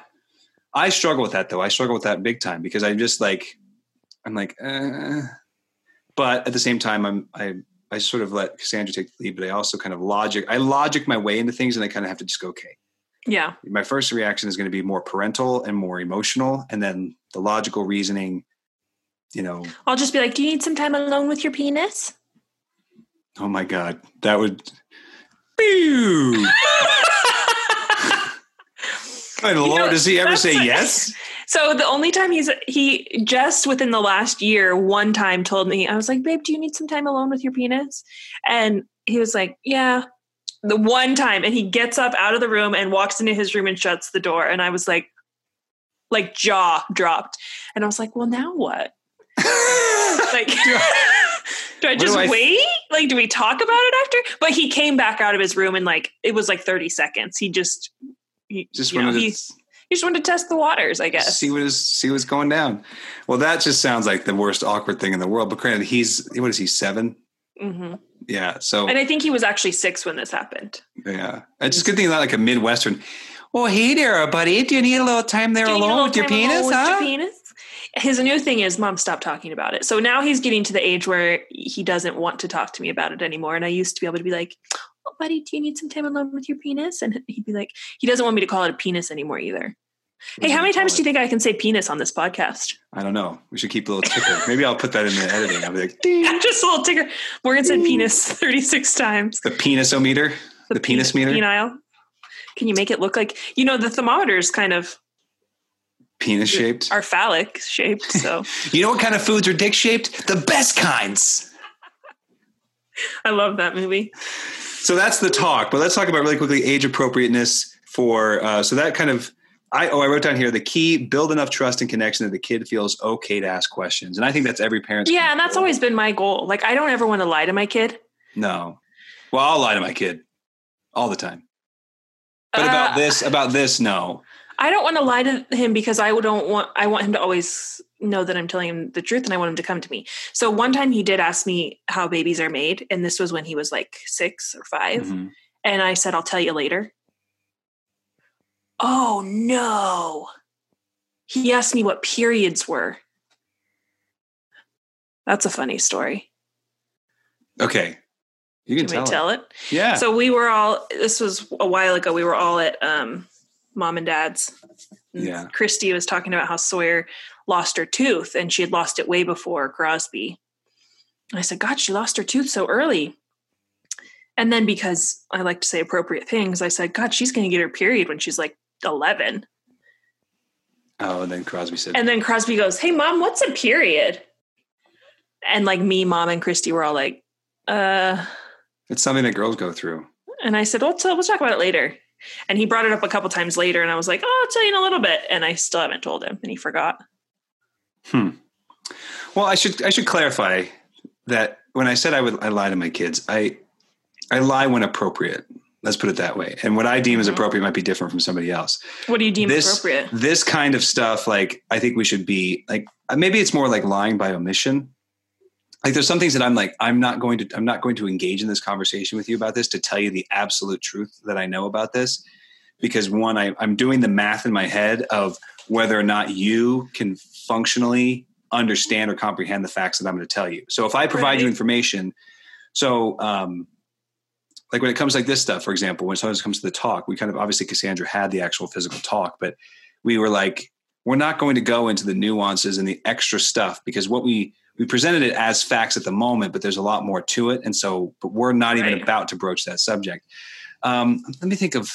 [0.74, 1.62] I struggle with that though.
[1.62, 3.58] I struggle with that big time because I'm just like
[4.26, 4.56] I'm like.
[4.64, 5.22] Uh,
[6.16, 7.56] but at the same time, I'm I
[7.92, 10.46] I sort of let Cassandra take the lead, but I also kind of logic.
[10.48, 12.78] I logic my way into things, and I kind of have to just go okay
[13.26, 13.54] Yeah.
[13.66, 17.40] my first reaction is going to be more parental and more emotional and then the
[17.42, 18.44] logical reasoning
[19.34, 22.14] you know I'll just be like, Do you need some time alone with your penis?
[23.40, 24.62] Oh my god that would
[29.44, 31.14] my lord know, does he ever say a- yes
[31.50, 35.88] So the only time he's he just within the last year, one time told me,
[35.88, 38.04] I was like, babe, do you need some time alone with your penis?
[38.48, 40.04] And he was like, Yeah.
[40.62, 43.56] The one time, and he gets up out of the room and walks into his
[43.56, 44.46] room and shuts the door.
[44.46, 45.08] And I was like,
[46.12, 47.36] like jaw dropped.
[47.74, 48.92] And I was like, Well, now what?
[50.32, 50.50] Like
[51.82, 52.60] do I do just I- wait?
[52.92, 54.18] Like, do we talk about it after?
[54.40, 57.38] But he came back out of his room and like it was like 30 seconds.
[57.38, 57.92] He just
[58.48, 59.38] he, just you know, wanted he, to
[59.90, 61.38] he just wanted to test the waters, I guess.
[61.40, 62.84] see what is see what's going down
[63.28, 66.28] well that just sounds like the worst awkward thing in the world but granted he's
[66.36, 67.16] what is he seven
[67.60, 67.94] hmm
[68.28, 70.82] yeah so And I think he was actually six when this happened.
[71.06, 73.02] yeah it's just good thing not like a midwestern
[73.54, 75.88] oh hey there buddy do you need a little time there Do you need a
[75.94, 77.39] alone with your alone penis with your huh penis?
[77.96, 79.84] His new thing is, Mom, stop talking about it.
[79.84, 82.90] So now he's getting to the age where he doesn't want to talk to me
[82.90, 83.56] about it anymore.
[83.56, 84.56] And I used to be able to be like,
[85.08, 87.02] oh, buddy, do you need some time alone with your penis?
[87.02, 89.76] And he'd be like, he doesn't want me to call it a penis anymore either.
[90.42, 92.76] Hey, how many times do you think I can say penis on this podcast?
[92.94, 93.40] I don't know.
[93.52, 94.38] We should keep a little ticker.
[94.48, 95.64] Maybe I'll put that in the editing.
[95.64, 95.98] I'll be like,
[96.42, 97.10] Just a little ticker.
[97.44, 99.40] Morgan said penis 36 times.
[99.44, 100.34] the penisometer,
[100.70, 101.78] the, penis meter, Penile.
[102.58, 105.00] Can you make it look like, you know, the thermometer is kind of
[106.20, 106.92] penis shaped.
[106.92, 108.04] are phallic shaped.
[108.12, 110.28] So You know what kind of foods are dick shaped?
[110.28, 111.46] The best kinds.
[113.26, 114.12] I love that movie.
[114.82, 115.72] So that's the talk.
[115.72, 118.44] But let's talk about really quickly age appropriateness for.
[118.44, 119.32] Uh, so that kind of.
[119.72, 122.40] I oh I wrote down here the key: build enough trust and connection that the
[122.40, 125.12] kid feels okay to ask questions, and I think that's every parent's.
[125.12, 125.62] Yeah, and that's goal.
[125.62, 126.48] always been my goal.
[126.48, 128.00] Like, I don't ever want to lie to my kid.
[128.36, 128.80] no.
[129.32, 130.22] Well, I'll lie to my kid
[130.96, 131.44] all the time,
[132.52, 134.24] but Uh, about this, about this, no.
[134.62, 136.70] I don't want to lie to him because I don't want.
[136.76, 139.50] I want him to always know that I'm telling him the truth, and I want
[139.50, 140.06] him to come to me.
[140.34, 143.46] So one time he did ask me how babies are made, and this was when
[143.46, 145.32] he was like six or 5 Mhm.
[145.64, 146.94] and I said, "I'll tell you later."
[148.82, 150.28] Oh no!
[151.26, 152.98] He asked me what periods were.
[155.26, 156.32] That's a funny story.
[157.62, 157.98] Okay,
[158.66, 159.06] you can Can we tell.
[159.06, 159.10] it.
[159.10, 159.54] tell it?
[159.72, 159.96] Yeah.
[159.96, 160.86] So we were all.
[160.90, 162.12] This was a while ago.
[162.14, 163.28] We were all at um,
[163.80, 164.54] mom and dad's.
[165.14, 165.48] Yeah.
[165.52, 167.08] Christy was talking about how Sawyer
[167.48, 170.40] lost her tooth and she had lost it way before Crosby.
[171.32, 173.18] And I said, God, she lost her tooth so early.
[174.38, 177.56] And then because I like to say appropriate things, I said, God, she's going to
[177.56, 179.46] get her period when she's like 11.
[181.02, 184.22] Oh, and then Crosby said, And then Crosby goes, Hey, mom, what's a period?
[185.48, 187.24] And like me, mom, and Christy were all like,
[187.68, 188.26] uh,
[188.90, 190.06] "It's something that girls go through."
[190.44, 191.96] and I said, well, t- we'll talk about it later.
[192.48, 194.52] And he brought it up a couple times later, and I was like, oh, I'll
[194.52, 195.22] tell you in a little bit.
[195.30, 197.04] And I still haven't told him, and he forgot.
[198.06, 198.30] Hmm.
[199.36, 200.66] Well, I should I should clarify
[201.28, 203.58] that when I said I would I lie to my kids, I
[204.32, 205.46] I lie when appropriate.
[205.82, 206.58] Let's put it that way.
[206.64, 207.34] And what I deem as Mhm.
[207.34, 208.84] appropriate might be different from somebody else.
[209.08, 210.10] What do you deem this appropriate?
[210.12, 213.84] this kind of stuff, like I think we should be like maybe it's more like
[213.86, 214.90] lying by omission.
[215.84, 218.08] Like there's some things that I'm like I'm not going to I'm not going to
[218.08, 221.38] engage in this conversation with you about this to tell you the absolute truth that
[221.38, 222.24] I know about this
[222.82, 226.90] because one I, I'm doing the math in my head of whether or not you
[226.94, 230.66] can functionally understand or comprehend the facts that I'm going to tell you.
[230.70, 232.14] So if I provide you information,
[232.74, 233.68] so um,
[234.72, 237.08] like when it comes like this stuff, for example, when it comes to the talk,
[237.08, 239.56] we kind of obviously Cassandra had the actual physical talk, but
[240.04, 240.72] we were like,
[241.06, 244.54] we're not going to go into the nuances and the extra stuff because what we
[244.80, 247.62] we presented it as facts at the moment, but there's a lot more to it,
[247.66, 249.04] and so but we're not even Right.
[249.04, 250.26] about to broach that subject.
[250.82, 251.92] Um, let me think of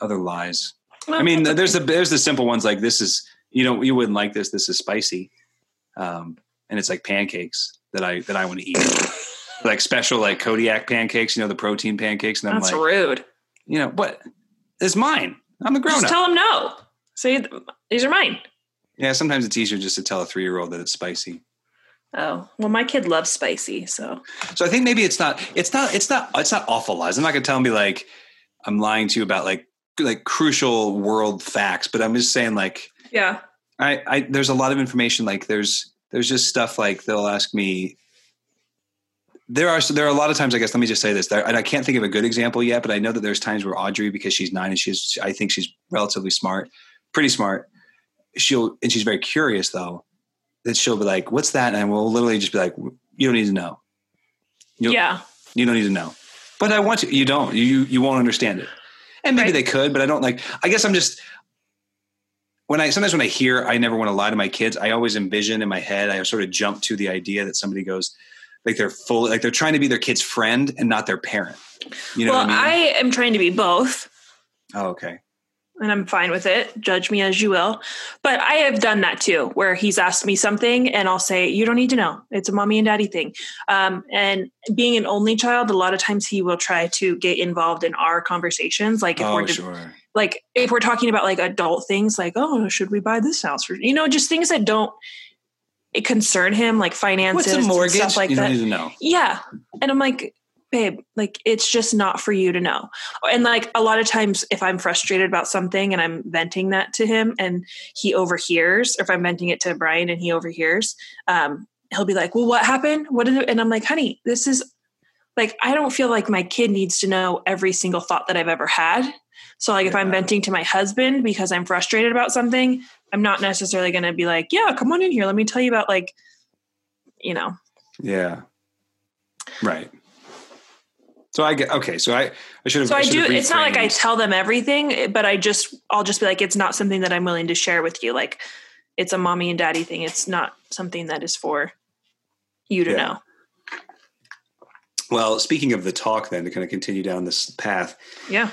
[0.00, 0.72] other lies.
[1.08, 1.84] Well, I mean, there's okay.
[1.84, 4.50] the there's the simple ones like this is you know you wouldn't like this.
[4.50, 5.30] This is spicy,
[5.96, 6.38] um,
[6.70, 8.78] and it's like pancakes that I that I want to eat,
[9.64, 11.36] like special like Kodiak pancakes.
[11.36, 13.24] You know the protein pancakes, and I'm That's like, rude.
[13.66, 14.22] you know what?
[14.80, 15.36] It's mine.
[15.64, 16.10] I'm a grown Just up.
[16.10, 16.74] tell them no.
[17.16, 17.44] Say,
[17.90, 18.38] these are mine.
[18.98, 21.42] yeah, sometimes it's easier just to tell a three year old that it's spicy.
[22.16, 23.86] Oh, well, my kid loves spicy.
[23.86, 24.22] So,
[24.54, 27.18] So I think maybe it's not it's not it's not it's not awful lies.
[27.18, 28.06] I'm not gonna tell me like
[28.64, 29.66] I'm lying to you about like
[29.98, 33.40] like crucial world facts, but I'm just saying like yeah.
[33.78, 37.52] I, I there's a lot of information like there's there's just stuff like they'll ask
[37.52, 37.98] me
[39.48, 41.26] there are there are a lot of times I guess let me just say this
[41.26, 43.40] there, and I can't think of a good example yet but I know that there's
[43.40, 46.70] times where Audrey because she's nine and she's I think she's relatively smart
[47.12, 47.68] pretty smart
[48.36, 50.04] she'll and she's very curious though
[50.64, 52.74] that she'll be like what's that and we'll literally just be like
[53.16, 53.80] you don't need to know
[54.78, 55.20] You- yeah.
[55.54, 56.14] you don't need to know
[56.58, 58.68] but I want to you don't you you won't understand it
[59.22, 59.52] and maybe Right.
[59.54, 61.20] they could but I don't like I guess I'm just
[62.66, 64.90] when I sometimes when I hear I never want to lie to my kids, I
[64.92, 68.16] always envision in my head, I sort of jump to the idea that somebody goes
[68.64, 71.56] like they're full like they're trying to be their kid's friend and not their parent.
[72.16, 74.08] You know well, what I I, am trying to be both,
[74.74, 75.18] oh, okay.
[75.80, 76.78] And I'm fine with it.
[76.80, 77.80] Judge me as you will.
[78.22, 81.64] But I have done that too, where he's asked me something, and I'll say, "You
[81.66, 82.22] don't need to know.
[82.30, 83.34] It's a mommy and daddy thing."
[83.68, 87.38] Um, and being an only child, a lot of times he will try to get
[87.38, 89.94] involved in our conversations, like if Oh, we're sure.
[90.14, 93.64] like if we're talking about like adult things like oh should we buy this house
[93.64, 94.92] for you know just things that don't
[95.92, 97.96] it concern him like finances What's a mortgage?
[97.96, 98.90] stuff like you that don't need to know.
[99.00, 99.40] yeah
[99.82, 100.34] and i'm like
[100.74, 102.88] babe like it's just not for you to know
[103.30, 106.92] and like a lot of times if i'm frustrated about something and i'm venting that
[106.92, 107.64] to him and
[107.94, 110.96] he overhears or if i'm venting it to brian and he overhears
[111.28, 113.48] um he'll be like well what happened what did it?
[113.48, 114.64] and i'm like honey this is
[115.36, 118.48] like i don't feel like my kid needs to know every single thought that i've
[118.48, 119.08] ever had
[119.58, 123.40] so like if i'm venting to my husband because i'm frustrated about something i'm not
[123.40, 125.88] necessarily going to be like yeah come on in here let me tell you about
[125.88, 126.12] like
[127.20, 127.56] you know
[128.02, 128.40] Yeah.
[129.62, 129.88] Right.
[131.34, 131.98] So I get okay.
[131.98, 132.30] So I
[132.64, 132.88] I should have.
[132.88, 136.04] so i should do it's not like i tell them everything but i just i'll
[136.04, 138.40] just be like it's not something that i'm willing to share with you like
[138.96, 141.72] it's a mommy and daddy thing it's not something that is for
[142.68, 142.96] you to Yeah.
[142.96, 143.18] know
[145.10, 147.96] Well, speaking of the talk, then to kind of continue down this path.
[148.30, 148.50] yeah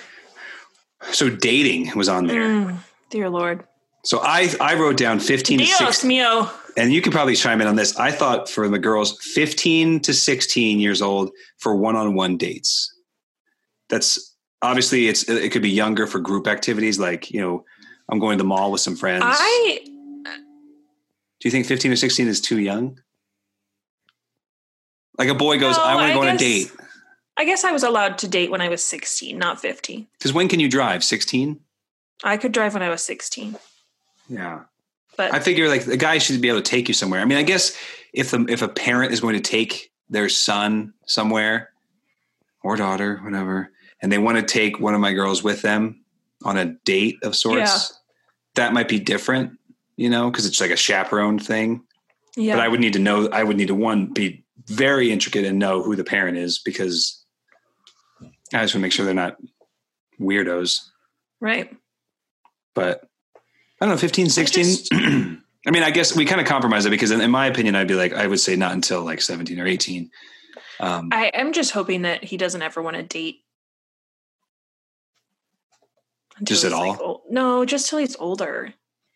[1.12, 2.42] So dating was on there.
[2.42, 2.78] Mm,
[3.10, 3.64] dear lord
[4.04, 6.08] So I I wrote down 15 to 16.
[6.08, 7.96] mio and you could probably chime in on this.
[7.98, 12.94] I thought for the girls 15 to 16 years old for one-on-one dates.
[13.90, 17.66] That's obviously it's it could be younger for group activities like, you know,
[18.10, 19.24] I'm going to the mall with some friends.
[19.26, 23.00] i Do you think 15 or 16 is too young?
[25.18, 26.72] Like a boy goes, No, I want to go on a date.
[27.38, 30.48] i guess i was allowed to date when i was 16 not 15 Because when
[30.48, 31.04] can you drive?
[31.04, 31.60] 16?
[32.24, 33.56] i could drive when i was 16
[34.30, 34.62] Yeah.
[35.18, 37.20] But I figure like the guy should be able to take you somewhere.
[37.22, 37.78] I mean, I guess
[38.14, 41.72] if the if a parent is going to take their son somewhere
[42.64, 46.04] or daughter, whatever, and they want to take one of my girls with them
[46.44, 47.98] on a date of sorts,
[48.56, 49.58] that might be different,
[49.96, 51.84] you know, because it's like a chaperone thing.
[52.36, 53.28] yeah But I would need to know.
[53.30, 57.24] I would need to one be very intricate and know who the parent is because
[58.22, 59.38] I just want to make sure they're not
[60.20, 60.82] weirdos.
[61.40, 61.76] right
[62.76, 63.10] but
[63.82, 64.64] I don't know, 15, 16.
[64.64, 64.94] just-
[65.68, 67.88] I mean, I guess we kind of compromise it because in, in my opinion, I'd
[67.88, 70.10] be like, I would say not until like 17 or 18.
[70.80, 73.42] Um, I am just hoping that he doesn't ever want to date.
[76.44, 77.24] Just at he's, like, all?
[77.30, 78.74] no, just till he's older.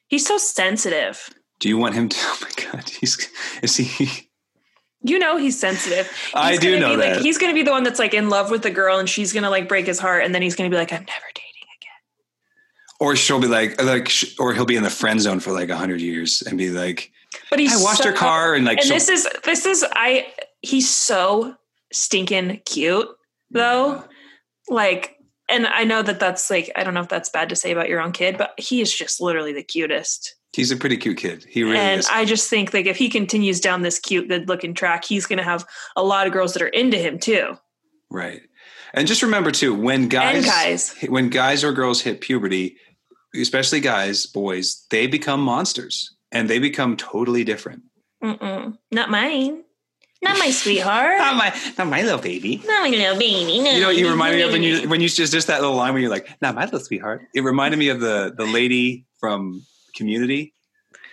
[0.08, 1.30] He's so sensitive.
[1.60, 3.28] do you want him to, oh my God, he's,
[3.64, 4.30] is he,
[5.02, 6.12] You know he's sensitive.
[6.36, 7.16] I He's do gonna know be, that.
[7.18, 9.10] Like, he's going to be the one that's like in love with the girl, and
[9.10, 11.06] she's going to like break his heart, and then he's going to be like, "I'm
[11.06, 11.35] never dating again."
[13.00, 15.78] Or she'll be like, like, or he'll be in the friend zone for like a
[15.78, 17.12] hundred years and be like,
[17.50, 20.28] But he's I washed her car and like, And this is this is I.
[20.62, 21.56] He's so
[21.92, 23.08] stinking cute
[23.52, 24.04] though.
[24.70, 25.16] Like,
[25.50, 27.90] and I know that that's like I don't know if that's bad to say about
[27.90, 30.36] your own kid, but he is just literally the cutest.
[30.54, 31.46] he's a pretty cute kid.
[31.48, 32.08] He really and is.
[32.10, 35.38] I just think like if he continues down this cute, good looking track, he's going
[35.38, 35.66] to have
[35.96, 37.58] a lot of girls that are into him too.
[38.10, 38.42] Right.
[38.96, 40.96] And just remember too, when guys, guys.
[41.10, 42.78] when guys or girls hit puberty,
[43.36, 47.84] especially guys, boys, they become monsters and they become totally different.
[48.24, 48.78] Mm-mm.
[48.92, 49.64] Not mine.
[50.22, 51.18] Not my sweetheart.
[51.18, 52.62] Not my, not my little baby.
[52.66, 53.60] Not my little baby.
[53.60, 53.72] No.
[53.72, 55.76] You know what you reminded me of when you when you just just that little
[55.76, 59.06] line where you're like, "Not my little sweetheart." It reminded me of the the lady
[59.20, 59.66] from
[59.96, 60.54] Community.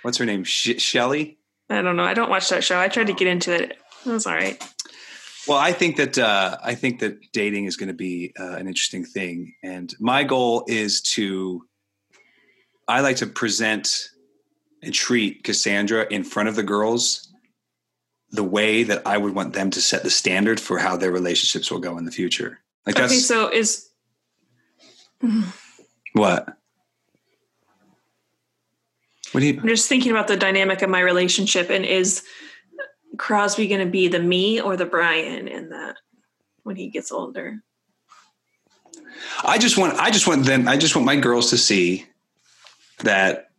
[0.02, 0.44] What's her name?
[0.44, 1.38] Sh- Shelly.
[1.68, 2.04] I don't know.
[2.04, 2.78] I don't watch that show.
[2.78, 3.78] I tried to get into it.
[4.04, 4.62] It was all right.
[5.48, 8.68] Well, I think that uh, I think that dating is going to be uh, an
[8.68, 11.64] interesting thing, and my goal is to.
[12.88, 14.10] I like to present
[14.82, 17.32] and treat Cassandra in front of the girls
[18.30, 21.70] the way that I would want them to set the standard for how their relationships
[21.70, 22.60] will go in the future.
[22.86, 23.88] Like that's Okay, so is
[26.14, 26.56] what.
[29.32, 29.60] What do you?
[29.60, 32.22] I'm just thinking about the dynamic of my relationship and is
[33.18, 35.96] Crosby going to be the me or the Brian in that
[36.62, 37.62] when he gets older?
[39.44, 42.06] I just want I just want them I just want my girls to see
[42.98, 43.50] that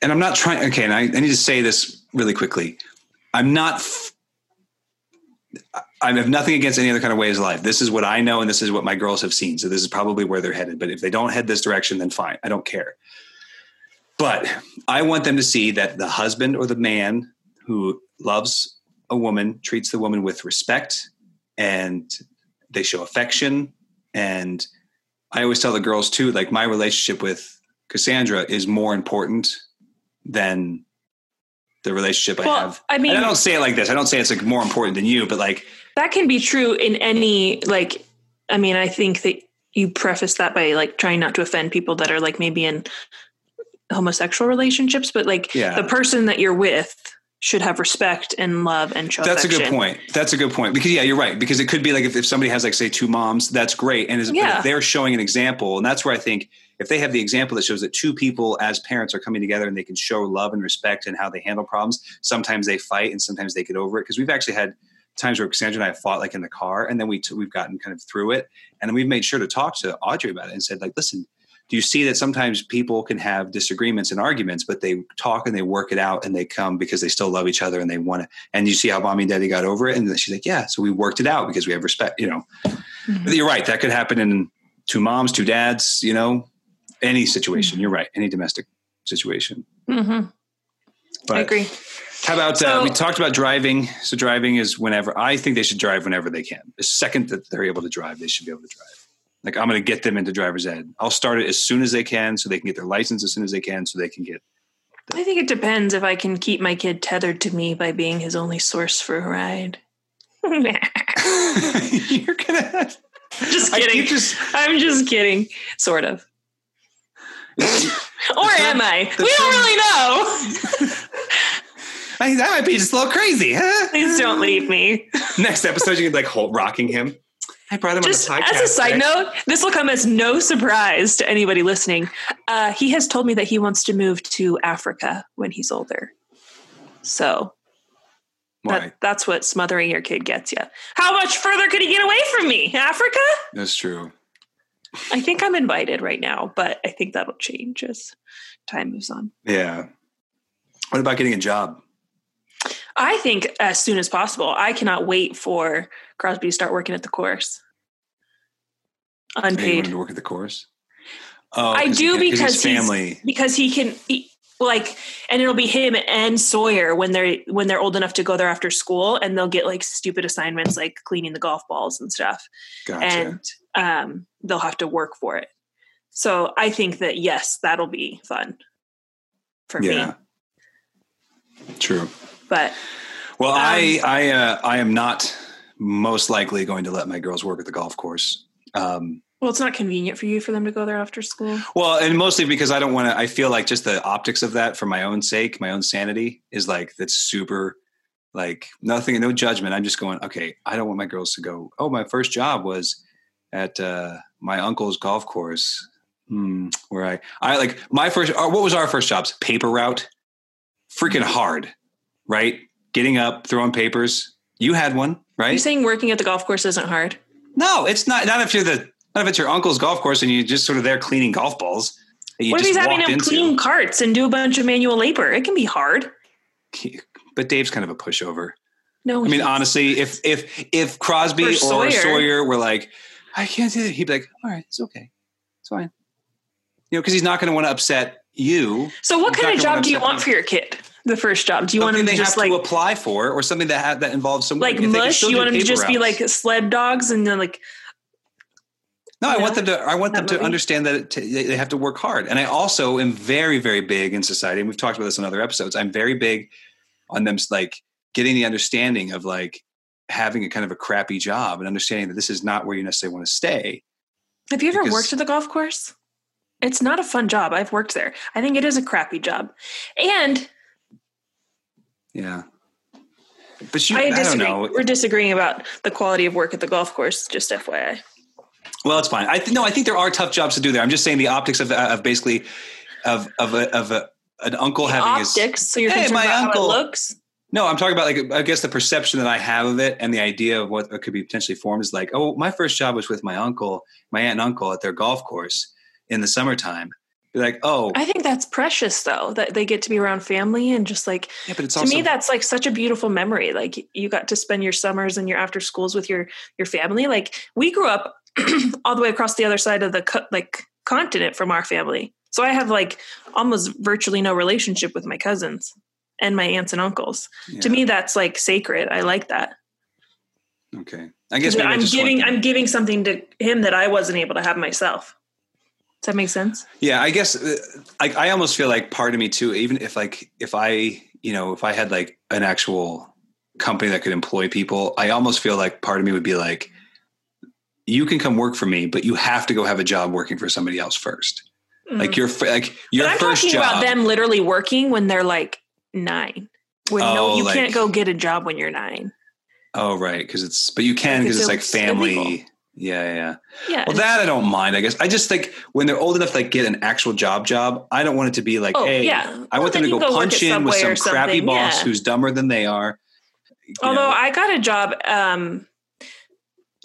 [0.00, 2.78] and I'm not trying okay, and I, I need to say this really quickly.
[3.34, 3.82] I'm not
[6.00, 7.62] I have nothing against any other kind of ways of life.
[7.62, 9.58] This is what I know and this is what my girls have seen.
[9.58, 10.78] So this is probably where they're headed.
[10.78, 12.38] But if they don't head this direction, then fine.
[12.42, 12.94] I don't care.
[14.18, 14.48] But
[14.86, 17.32] I want them to see that the husband or the man
[17.68, 21.10] who loves a woman treats the woman with respect
[21.56, 22.10] and
[22.70, 23.72] they show affection
[24.14, 24.66] and
[25.30, 27.60] I always tell the girls too, like my relationship with
[27.90, 29.54] Cassandra is more important
[30.24, 30.84] than
[31.84, 32.80] the relationship I have.
[32.88, 33.90] I mean, and I don't say it like this.
[33.90, 35.66] I don't say it's like more important than you, but like
[35.98, 38.06] that can be true in any like
[38.48, 39.36] i mean i think that
[39.74, 42.84] you preface that by like trying not to offend people that are like maybe in
[43.92, 45.74] homosexual relationships but like Yeah.
[45.74, 46.94] the person that you're with
[47.40, 49.98] should have respect and love and show that's a good point.
[50.12, 51.38] That's a good point because yeah, you're right.
[51.38, 54.10] Because it could be like if, if somebody has like say two moms, that's great.
[54.10, 54.58] And is, Yeah.
[54.58, 57.54] if they're showing an example, and that's where I think if they have the example
[57.56, 60.52] that shows that two people as parents are coming together and they can show love
[60.52, 63.98] and respect and how they handle problems, sometimes they fight and sometimes they get over
[63.98, 64.02] it.
[64.02, 64.74] Because we've actually had
[65.16, 67.34] times where Cassandra and I have fought like in the car, and then we t-
[67.34, 68.48] we've gotten kind of through it,
[68.80, 71.24] and then we've made sure to talk to Audrey about it and said like, listen.
[71.68, 75.54] Do you see that sometimes people can have disagreements and arguments, but they talk and
[75.54, 77.98] they work it out and they come because they still love each other and they
[77.98, 80.46] want to and you see how mommy and daddy got over it and she's like
[80.46, 82.46] yeah so we worked it out because we have respect you know?
[83.06, 83.24] Mhm.
[83.24, 84.50] but you're right that could happen in
[84.86, 86.48] two moms two dads you know?
[87.02, 88.66] Any situation you're right any domestic
[89.04, 89.64] situation.
[89.88, 90.32] Mhm.
[91.26, 91.66] but i agree.
[92.24, 95.78] how about uh, we talked about driving so driving is whenever i think they should
[95.78, 96.62] drive whenever they can.
[96.78, 98.97] The second that they're able to drive they should be able to drive
[99.44, 100.92] like i'm going to get them into driver's ed.
[100.98, 103.32] I'll start it as soon as they can so they can get their license as
[103.32, 104.42] soon as they can so they can get
[105.14, 108.20] i think it depends if i can keep my kid tethered to me by being
[108.20, 109.78] his only source for a ride.
[110.44, 112.90] You're gonna
[113.40, 114.00] just I kidding.
[114.00, 115.48] keep just i'm just kidding.
[115.76, 116.24] Sort of.
[117.60, 119.10] Or am i?
[119.16, 120.94] the we don't really know.
[122.20, 123.88] I, that might be just a little crazy, huh?
[123.90, 125.08] please don't leave me.
[125.38, 127.14] Next episode, you can like hold, rocking him.
[127.70, 128.54] I brought him just on the podcast.
[128.54, 128.98] as a side today.
[129.04, 132.08] note this will come as no surprise to anybody listening
[132.48, 136.12] uh, he has told me that he wants to move to africa when he's older
[137.02, 137.52] so
[138.64, 140.58] that, that's what smothering your kid gets you
[140.94, 143.18] how much further could he get away from me africa
[143.54, 144.12] That's true.
[145.12, 148.12] i think i'm invited right now but i think that'll change as
[148.70, 149.86] time moves on Yeah.
[150.90, 151.80] What about getting a job?
[152.98, 155.88] I think as soon as possible i cannot wait for
[156.18, 157.60] crosby to start working at the course
[159.36, 160.66] unpaid to work at the course.
[161.56, 163.20] Oh, I he do 'cause because family.
[163.24, 164.30] because he can he,
[164.60, 164.96] like
[165.30, 168.48] and it'll be him and Sawyer when they're when they're old enough to go there
[168.48, 172.46] after school and they'll get like stupid assignments like cleaning the golf balls and stuff
[172.86, 173.06] Gotcha.
[173.06, 173.40] and
[173.76, 175.48] um they'll have to work for it
[176.10, 178.58] So I think that yes, that'll be fun
[179.68, 180.14] for Yeah.
[181.68, 181.74] me.
[181.78, 182.08] True.
[182.48, 182.72] But
[183.38, 185.36] Well, Um, I I uh, I am not
[185.78, 188.44] most likely going to let my girls work at the golf course.
[188.74, 191.60] Um, well, it's not convenient for you for them to go there after school.
[191.76, 193.16] well, and mostly because I don't want to.
[193.16, 196.42] I feel like just the optics of that, for my own sake, my own sanity,
[196.50, 197.76] is like that's super.
[198.34, 199.72] Like nothing, no judgment.
[199.74, 200.18] I'm just going.
[200.22, 201.70] Okay, I don't want my girls to go.
[201.78, 203.02] Oh, my first job was
[203.52, 205.88] at uh, my uncle's golf course.
[206.28, 208.32] Hmm, where I I like my first.
[208.32, 209.32] uh, What was our first jobs?
[209.40, 210.08] Paper route.
[211.00, 211.72] Freaking hard,
[212.28, 212.60] right?
[212.92, 214.36] Getting up, throwing papers.
[214.58, 215.50] You had one, right?
[215.50, 217.16] You're saying working at the golf course isn't hard?
[217.56, 218.26] No, it's not.
[218.26, 218.88] Not if you're the.
[219.14, 221.58] Not if it's your uncle's golf course and you're just sort of there cleaning golf
[221.58, 221.98] balls.
[222.38, 223.24] What if just he's having into.
[223.24, 225.32] clean carts and do a bunch of manual labor?
[225.32, 226.10] It can be hard.
[227.34, 228.50] But Dave's kind of a pushover.
[229.04, 231.90] No, I mean, honestly, if if if Crosby Or or Sawyer.
[231.90, 232.44] Sawyer.
[232.44, 232.90] were like,
[233.36, 235.10] I can't do that, he'd be like, all right, it's okay,
[235.60, 235.90] it's fine.
[236.90, 238.90] You know, because he's not going to want to upset you.
[239.02, 240.22] so what he's kind of job do you want me.
[240.22, 240.76] for your kid?
[241.04, 241.68] The first job?
[241.68, 243.68] Do you want Something him they to just have like to apply for, or something
[243.68, 244.84] that ha- that involves some like work.
[244.84, 245.22] If they can mush?
[245.22, 247.60] You want them to just be like sled dogs and then like
[249.22, 249.78] No, I you want them to.
[249.78, 252.26] I want them that to understand that they they have to work hard.
[252.28, 254.60] And I also am very, very big in society.
[254.60, 255.74] And we've talked about this in other episodes.
[255.76, 256.50] I'm very big
[257.10, 257.80] on them, like
[258.14, 259.62] getting the understanding of like
[260.08, 262.82] having a kind of a crappy job and understanding that this is not where you
[262.82, 263.82] necessarily want to stay.
[264.50, 265.94] Have you ever Because- worked at the golf course?
[266.60, 267.52] It's not a fun job.
[267.52, 268.14] I've worked there.
[268.34, 269.50] I think it is a crappy job.
[269.96, 270.48] And
[272.18, 272.42] Yeah,
[273.70, 274.46] but you, I don't disagree.
[274.46, 274.68] know.
[274.72, 278.00] We're disagreeing about the quality of work at the golf course, just FYI.
[278.84, 279.26] Well, it's fine.
[279.28, 280.82] I th- no, I think there are tough jobs to do there.
[280.82, 282.44] I'm just saying the optics of, of basically
[283.04, 284.08] of of a, of a,
[284.40, 285.62] an uncle having his Optics.
[285.68, 287.14] So you're Hey, my about uncle- how it looks.
[287.50, 290.12] No, I'm talking about like I guess the perception that I have of it and
[290.12, 293.08] the idea of what could be potentially formed is like, oh, my first job was
[293.08, 295.72] with my uncle, my aunt and uncle at their golf course
[296.08, 296.90] in the summertime.
[297.34, 300.72] Be like, oh, I think that's precious though, that they get to be around family
[300.72, 303.52] and just like yeah, but it's to also me that's like such a beautiful memory.
[303.52, 307.06] Like you got to spend your summers and your after schools with your your family.
[307.06, 308.16] Like we grew up
[308.84, 312.14] all the way across the other side of the co- like continent from our family.
[312.30, 312.98] So I have like
[313.34, 315.74] almost virtually no relationship with my cousins
[316.20, 317.28] and my aunts and uncles.
[317.60, 318.88] To me that's like sacred.
[318.90, 319.54] I like that.
[320.78, 321.10] okay.
[321.30, 324.42] I guess I I'm giving I'm giving something to him that I wasn't able to
[324.42, 325.14] have myself.
[326.02, 326.64] Does that make sense?
[326.80, 327.56] Yeah, I guess uh,
[328.00, 329.54] I, I almost feel like part of me too.
[329.54, 333.14] Even if like if I you know if I had like an actual
[333.58, 336.70] company that could employ people, I almost feel like part of me would be like,
[337.86, 340.38] you can come work for me, but you have to go have a job working
[340.38, 341.42] for somebody else first.
[341.90, 343.08] Like your like your Mm.
[343.08, 343.62] but I'm first talking job.
[343.62, 345.58] about them literally working when they're like
[345.94, 346.48] nine.
[346.90, 349.10] When no, Oh, you like- can't go get a job when you're nine.
[349.74, 352.16] Oh, right, because it's but you can because it's it's like family.
[352.16, 352.46] illegal.
[352.80, 353.36] Yeah, yeah,
[353.68, 353.84] yeah.
[353.88, 354.76] Well, that I don't mind.
[354.76, 357.44] I guess I just think when they're old enough to like get an actual job,
[357.44, 359.44] job, I don't want it to be like, Oh, hey, yeah.
[359.50, 361.84] I want Well, them to go, go punch in with some crappy boss yeah.
[361.84, 363.00] who's dumber than they are.
[363.82, 364.08] Although know.
[364.08, 365.66] I got a job, um,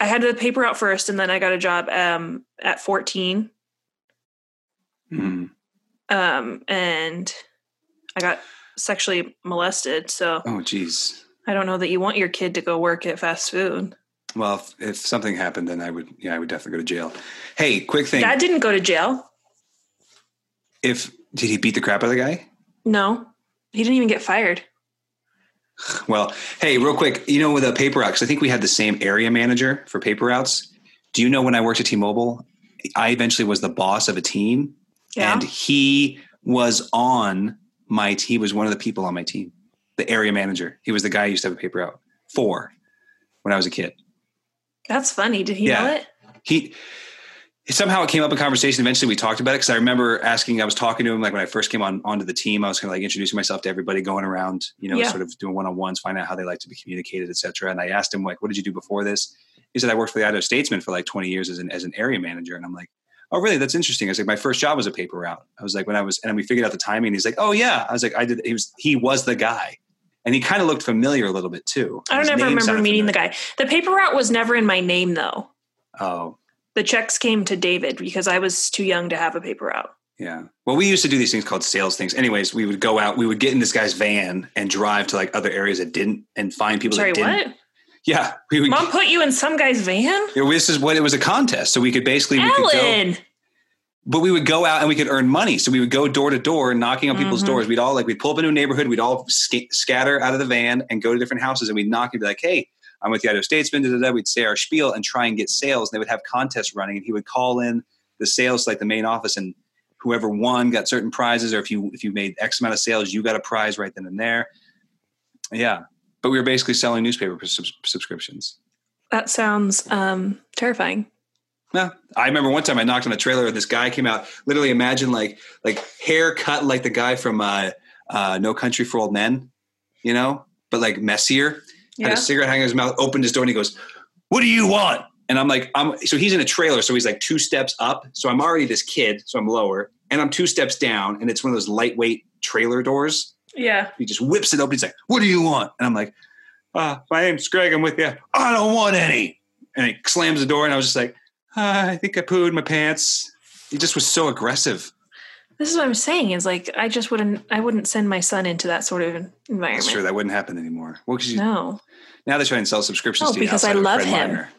[0.00, 3.50] I had the paper out first, and then I got a job um, at 14,
[5.12, 5.50] Mhm.
[6.08, 7.34] um, and
[8.16, 8.40] I got
[8.76, 10.10] sexually molested.
[10.10, 11.24] So oh, geez.
[11.46, 13.94] I don't know that you want your kid to go work at fast food.
[14.36, 17.12] Well, if, if something happened, then I would, yeah, I would definitely go to jail.
[17.56, 18.20] Hey, quick thing.
[18.20, 19.24] Dad didn't go to jail.
[20.82, 22.46] if did he beat the crap out of the guy?
[22.84, 23.26] No,
[23.72, 24.62] he didn't even get fired.
[26.06, 28.60] Well, hey, real quick, you know, with a paper route, because I think we had
[28.60, 30.72] the same area manager for paper routes.
[31.12, 32.46] Do you know when I worked at T-Mobile,
[32.94, 34.74] I eventually was the boss of a team,
[35.16, 35.32] Yeah.
[35.32, 37.58] and he was on
[37.88, 38.14] my.
[38.14, 38.26] Team.
[38.28, 39.52] He was one of the people on my team,
[39.96, 40.78] the area manager.
[40.82, 41.98] He was the guy I used to have a paper route
[42.32, 42.72] for
[43.42, 43.94] when I was a kid.
[44.88, 45.42] That's funny.
[45.42, 45.82] Did he Yeah.
[45.82, 46.06] know it?
[46.42, 46.74] He
[47.70, 48.82] somehow it came up in conversation.
[48.82, 50.60] Eventually, we talked about it because I remember asking.
[50.60, 52.64] I was talking to him like when I first came on onto the team.
[52.64, 55.08] I was kind of like introducing myself to everybody, going around, you know, Yeah.
[55.10, 57.70] sort of doing one on ones, finding out how they like to be communicated, etc.
[57.70, 59.34] And I asked him like, "What did you do before this?"
[59.72, 61.84] He said, "I worked for the Idaho Statesman for like 20 years as an as
[61.84, 62.90] an area manager." And I'm like,
[63.32, 63.56] "Oh, really?
[63.56, 65.86] That's interesting." I was like, "My first job was a paper route." I was like,
[65.86, 67.14] "When I was," and then we figured out the timing.
[67.14, 69.78] He's like, "Oh yeah." I was like, "I did." He was he was the guy,
[70.24, 72.02] and he kind of looked familiar a little bit too.
[72.10, 73.34] I don't His ever remember meeting the guy.
[73.58, 75.50] The paper route was never in my name though.
[76.00, 76.38] Oh,
[76.74, 79.90] The checks came to David because I was too young to have a paper route.
[80.18, 80.44] Yeah.
[80.64, 82.14] Well, we used to do these things called sales things.
[82.14, 85.16] Anyways, we would go out, we would get in this guy's van and drive to
[85.16, 87.48] like other areas that didn't and find people Sorry, that didn't.
[87.48, 87.56] what?
[88.06, 88.34] Yeah.
[88.50, 90.28] We would, Mom put you in some guy's van?
[90.36, 91.72] Yeah, this is what it was a contest.
[91.72, 93.16] So we could basically, we could go, Ellen.
[94.06, 95.56] But we would go out and we could earn money.
[95.58, 97.46] So we would go door to door knocking on people's Mhm.
[97.46, 97.66] doors.
[97.66, 98.86] We'd all like, we'd pull up into a neighborhood.
[98.88, 101.88] We'd all sca- scatter out of the van and go to different houses and we'd
[101.88, 102.68] knock and be like, Hey,
[103.02, 103.82] I'm with the Idaho Statesman.
[103.82, 104.10] Da, da, da.
[104.12, 105.90] We'd say our spiel and try and get sales.
[105.90, 107.82] And They would have contests running and he would call in
[108.20, 109.54] the sales like the main office and
[109.98, 113.10] whoever won got certain prizes or if you if you made x amount of sales
[113.12, 114.48] you got a prize right then and there
[115.50, 115.84] yeah
[116.20, 118.58] but we were basically selling newspaper subs- subscriptions
[119.10, 121.06] That sounds um, terrifying.
[121.74, 124.26] Yeah i remember one time i knocked on a trailer and this guy came out
[124.46, 127.70] literally imagine like like hair cut like the guy from uh,
[128.10, 129.50] uh, no country for old men
[130.02, 131.62] you know but like messier
[132.02, 133.76] had a cigarette hanging in his mouth, opened his door, and he goes,
[134.28, 137.06] "What do you want?" And I'm like, "I'm." So he's in a trailer, so he's
[137.06, 138.06] like two steps up.
[138.12, 141.44] So I'm already this kid, so I'm lower, and I'm two steps down, and it's
[141.44, 143.34] one of those lightweight trailer doors.
[143.56, 143.90] Yeah.
[143.98, 144.72] He just whips it open.
[144.72, 146.12] He's like, "What do you want?" And I'm like,
[146.74, 147.72] uh, "My name's Greg.
[147.72, 148.12] I'm with you.
[148.32, 149.40] I don't want any."
[149.76, 151.14] And he slams the door, and I was just like,
[151.56, 153.30] uh, "I think I pooed my pants."
[153.70, 154.92] He just was so aggressive.
[155.58, 158.44] This is what I'm saying is like I just wouldn't I wouldn't send my son
[158.46, 159.14] into that sort of
[159.48, 159.74] environment.
[159.82, 160.02] That's true.
[160.02, 160.98] That wouldn't happen anymore.
[161.06, 161.80] Well, because No.
[162.26, 164.44] now they're trying to sell subscriptions Oh, to you because I love him.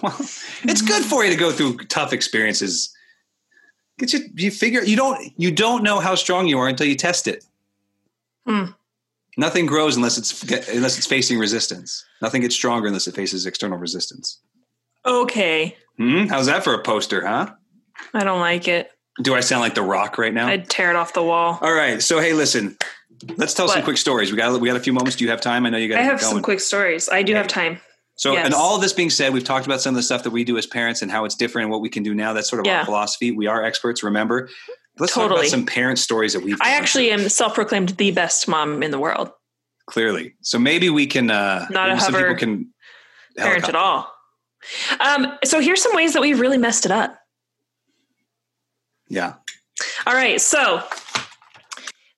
[0.00, 0.14] Well,
[0.62, 2.94] it's good for you to go through tough experiences.
[3.98, 6.94] Get you, you figure you don't you don't know how strong you are until you
[6.94, 7.44] test it.
[8.46, 8.66] Hmm.
[9.36, 12.04] Nothing grows unless it's unless it's facing resistance.
[12.22, 14.38] Nothing gets stronger unless it faces external resistance.
[15.04, 15.76] Okay.
[15.98, 16.26] Hmm?
[16.26, 17.50] How's that for a poster, huh?
[18.12, 18.90] I don't like it.
[19.22, 20.46] Do I sound like the Rock right now?
[20.46, 21.58] I'd tear it off the wall.
[21.62, 22.02] All right.
[22.02, 22.76] So hey, listen.
[23.38, 24.30] Let's tell some quick stories.
[24.30, 25.16] We got we got a few moments.
[25.16, 25.64] Do you have time?
[25.64, 25.98] I know you got.
[25.98, 27.08] I have some quick stories.
[27.08, 27.80] I do have time.
[28.18, 28.46] So, Yes.
[28.46, 30.42] and all of this being said, we've talked about some of the stuff that we
[30.44, 32.32] do as parents and how it's different and what we can do now.
[32.32, 32.78] That's sort of Yeah.
[32.80, 33.30] our philosophy.
[33.30, 34.48] We are experts, remember.
[34.98, 35.40] Let's talk Totally.
[35.40, 36.56] about some parent stories that we've.
[36.62, 39.30] I actually am self-proclaimed the best mom in the world.
[39.86, 40.34] clearly.
[40.40, 41.30] So maybe we can.
[41.30, 42.74] uh Not a hover people can
[43.36, 44.10] Parent at all.
[45.00, 47.18] Um, so here's some ways that we've really messed it up.
[49.08, 49.34] Yeah.
[50.06, 50.82] All right, so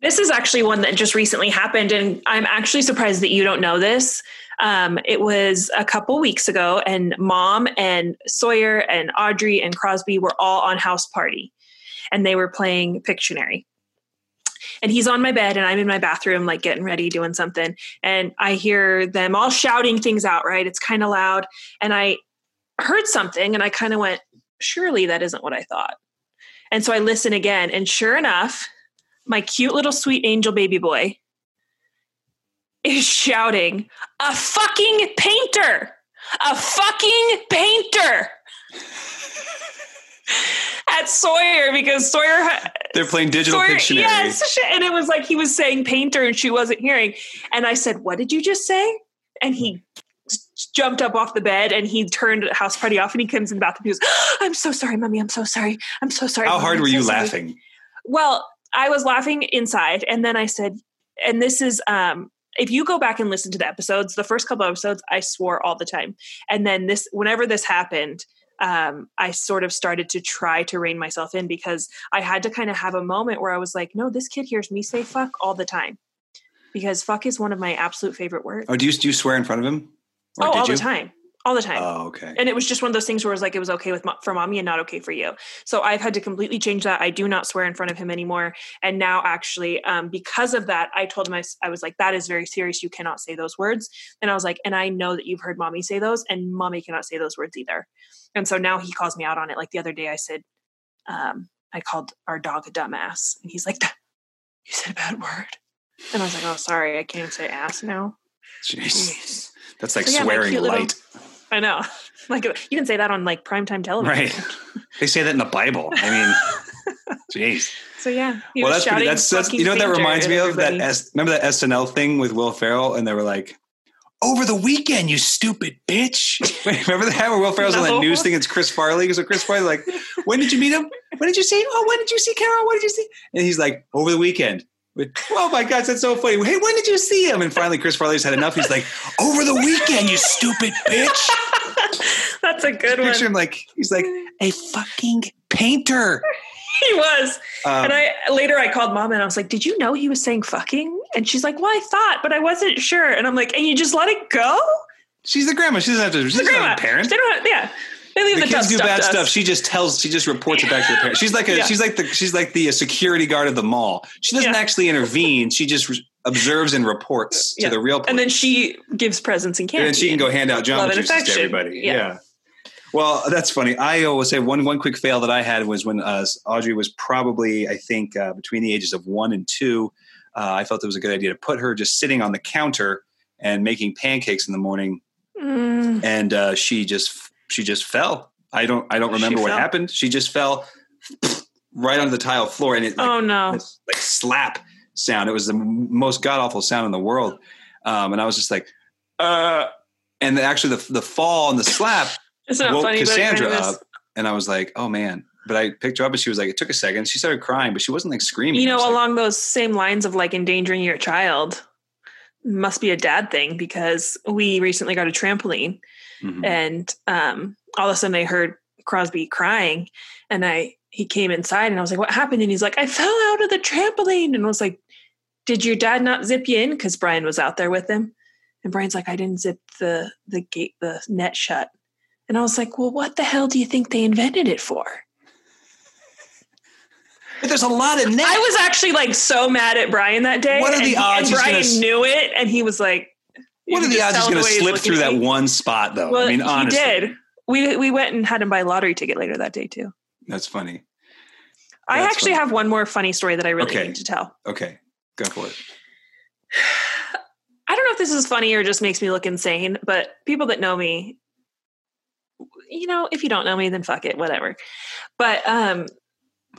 [0.01, 3.61] this is actually one that just recently happened, and I'm actually surprised that you don't
[3.61, 4.23] know this.
[4.61, 10.19] Um, it was a couple weeks ago, and Mom and Sawyer and Audrey and Crosby
[10.19, 11.51] were all on Houseparty,
[12.13, 13.65] and they were playing Pictionary.
[14.83, 17.77] And he's on my bed, and I'm in my bathroom, like getting ready, doing something,
[18.03, 20.45] and I hear them all shouting things out.
[20.45, 21.47] Right, it's kind of loud,
[21.81, 22.19] and I
[22.79, 24.21] heard something, and I kind of went,
[24.61, 25.95] "Surely that isn't what I thought."
[26.71, 28.69] And so I listen again, and sure enough,
[29.27, 31.19] my cute little sweet angel baby boy
[32.85, 33.89] is shouting,
[34.21, 35.95] A fucking painter!
[36.47, 38.29] A fucking painter!
[40.91, 42.47] At Sawyer because Sawyer
[42.95, 43.97] They're playing digital Sawyer, Pictionary.
[44.01, 47.15] yes, and it was like he was saying painter and she wasn't hearing.
[47.53, 48.99] And I said, "What did you just say?"
[49.41, 49.83] And he
[50.79, 53.61] jumped up off the bed and he turned Houseparty off and he comes in the
[53.61, 53.85] bathroom.
[53.85, 54.01] He goes,
[54.41, 55.19] "I'm so sorry, mommy.
[55.19, 55.79] I'm so sorry.
[56.01, 56.65] I'm so sorry." How Mommy.
[56.65, 57.59] hard I'm were so you sorry." laughing?
[58.05, 60.79] Well, I was laughing inside, and then I said,
[61.27, 64.49] and this is um if you go back and listen to the episodes, the first
[64.49, 66.17] couple episodes, I swore all the time.
[66.51, 68.25] And then this whenever this happened,
[68.61, 72.51] um, I sort of started to try to rein myself in because I had to
[72.51, 75.03] kind of have a moment where I was like, no, this kid hears me say
[75.03, 75.99] fuck all the time.
[76.73, 78.67] Because fuck is one of my absolute favorite words.
[78.69, 79.89] Oh, do you do you swear in front of him?
[80.41, 80.75] Or oh, all you?
[80.75, 81.13] the time.
[81.45, 81.79] All the time.
[81.81, 82.35] Oh, okay.
[82.37, 83.93] and it was just one of those things where it was like it was okay
[83.93, 85.33] with for mommy and not okay for you.
[85.65, 87.01] So i've had to completely change that.
[87.01, 88.55] I do not swear in front of him anymore.
[88.83, 92.27] And now actually um, because of that i told him I was like that is
[92.27, 92.83] very serious.
[92.83, 93.89] You cannot say those words.
[94.21, 96.83] And i was like and i know that you've heard mommy say those and mommy
[96.83, 97.87] cannot say those words either.
[98.35, 99.57] And so now he calls me out on it.
[99.57, 100.43] Like the other day i said
[101.09, 103.37] um, i called our dog a dumbass.
[103.43, 105.57] And he's like you said a bad word.
[106.13, 106.99] And i was like oh sorry.
[106.99, 108.17] I can't even say ass now.
[108.65, 108.85] Jeez.
[108.85, 109.48] Jeez.
[109.81, 110.95] That's like So yeah, swearing cute little- light.
[111.51, 111.83] i know.
[112.31, 114.27] Like you can say that on like primetime television.
[114.27, 114.41] Right.
[115.01, 115.91] They say that in the Bible.
[115.95, 117.73] I mean, jeez.
[117.99, 120.57] So yeah, well, that's pretty, that's, that's you know what that reminds me of?
[120.57, 120.75] That.
[120.75, 122.95] S, remember that SNL thing with Will Ferrell?
[122.95, 123.59] And they were like
[124.23, 126.41] over the weekend you stupid bitch.
[126.87, 127.31] Remember that?
[127.31, 129.13] Where Will Ferrell's on that news thing it's Chris Farley?
[129.13, 129.65] So Chris Farley?
[129.65, 129.87] Like
[130.25, 130.91] when did you meet him?
[131.19, 132.67] When did you see oh when did you see Carol?
[132.67, 133.07] What did you see?
[133.35, 134.65] And he's like over the weekend
[135.33, 137.97] oh my gosh that's so funny hey when did you see him and finally Chris
[137.97, 138.85] Farley's had enough he's like
[139.21, 141.31] over the weekend you stupid bitch
[142.43, 143.09] That's a good one.
[143.09, 144.07] picture him like he's like
[144.41, 146.23] a fucking painter
[146.81, 149.77] He was, um, and I later I called mom and I was like, "Did you
[149.79, 153.11] know he was saying fucking?" And she's like, "Well, I thought, but I wasn't sure."
[153.11, 154.57] And I'm like, "And you just let it go?"
[155.25, 157.47] she's the grandma she doesn't have to she's The grandma, a parent They don't.
[157.47, 157.71] Yeah,
[158.15, 159.29] they leave the the, kids do bad stuff.
[159.29, 160.01] She just tells.
[160.01, 161.21] She just reports it back to the parents.
[161.21, 161.57] She's like a.
[161.59, 161.65] Yeah.
[161.65, 162.07] She's like the.
[162.07, 164.05] She's like the uh, security guard of the mall.
[164.21, 164.59] She doesn't Yeah.
[164.59, 165.51] actually intervene.
[165.51, 167.69] She just re- observes and reports Yeah.
[167.69, 167.99] to the real.
[168.01, 168.11] Police.
[168.11, 169.87] and then she gives presents and candy.
[169.87, 171.81] and then she can go hand out Jamba juices to everybody.
[171.85, 172.19] Yeah.
[172.95, 173.77] Well, that's funny.
[173.77, 176.89] I will say one one quick fail that I had was when uh, Audrey was
[176.91, 179.93] probably I think uh, between the ages of one and two.
[180.35, 182.39] Uh, I felt it was a good idea to put her just sitting on the
[182.39, 183.03] counter
[183.41, 185.01] and making pancakes in the morning,
[185.41, 188.33] Mm, and uh, she just she just fell.
[188.53, 189.59] I don't I don't She remember what fell?
[189.59, 189.91] happened.
[189.91, 190.67] She just fell
[191.75, 193.53] right onto the tile floor and it like, oh no.
[193.53, 194.59] this, like slap
[194.95, 195.29] sound.
[195.29, 197.39] It was the most god awful sound in the world.
[197.85, 198.69] Um, and I was just like,
[199.19, 199.67] uh,
[200.21, 202.09] and then actually the the fall and the slap
[202.49, 203.83] It's not woke funny, but it kind Cassandra up,
[204.17, 205.25] and I was like, oh man.
[205.47, 207.09] But I picked her up, and she was like, it took a second.
[207.09, 208.61] She started crying, but she wasn't like screaming.
[208.61, 211.63] You know, was like, along those same lines of like endangering your child,
[212.45, 215.81] must be a dad thing because we recently got a trampoline
[216.23, 216.45] mhm.
[216.45, 218.55] and um, all of a sudden I heard
[218.85, 219.89] Crosby crying
[220.31, 222.43] and I he came inside and I was like, what happened?
[222.43, 224.35] And he's like, I fell out of the trampoline.
[224.35, 224.81] And I was like,
[225.45, 226.71] did your dad not zip you in?
[226.71, 228.15] Because Brian was out there with him.
[228.65, 231.71] And Brian's like, I didn't zip the the gate, the net shut.
[232.29, 234.85] And I was like, well, what the hell do you think they invented it for?
[237.41, 238.27] But there's a lot of net.
[238.27, 240.61] I was actually like so mad at Brian that day.
[240.61, 243.11] What are the he- odds And Brian gonna knew it, and he was like,
[243.73, 246.11] what are the just odds he's tell going to slip through that one spot, though?
[246.11, 246.79] Well, I mean, honestly.
[246.81, 247.11] he did.
[247.47, 249.93] We we went and had him buy a lottery ticket later that day too.
[250.27, 250.83] that's funny.
[251.89, 252.41] I That's actually funny.
[252.41, 253.87] have one more funny story that I really Okay.
[253.87, 254.37] need to tell.
[254.47, 254.79] Okay,
[255.17, 255.57] go for it.
[257.71, 260.47] I don't know if this is funny or just makes me look insane, but people
[260.49, 261.19] that know me,
[262.71, 264.57] you know, if you don't know me, then fuck it, whatever.
[265.19, 265.87] But um,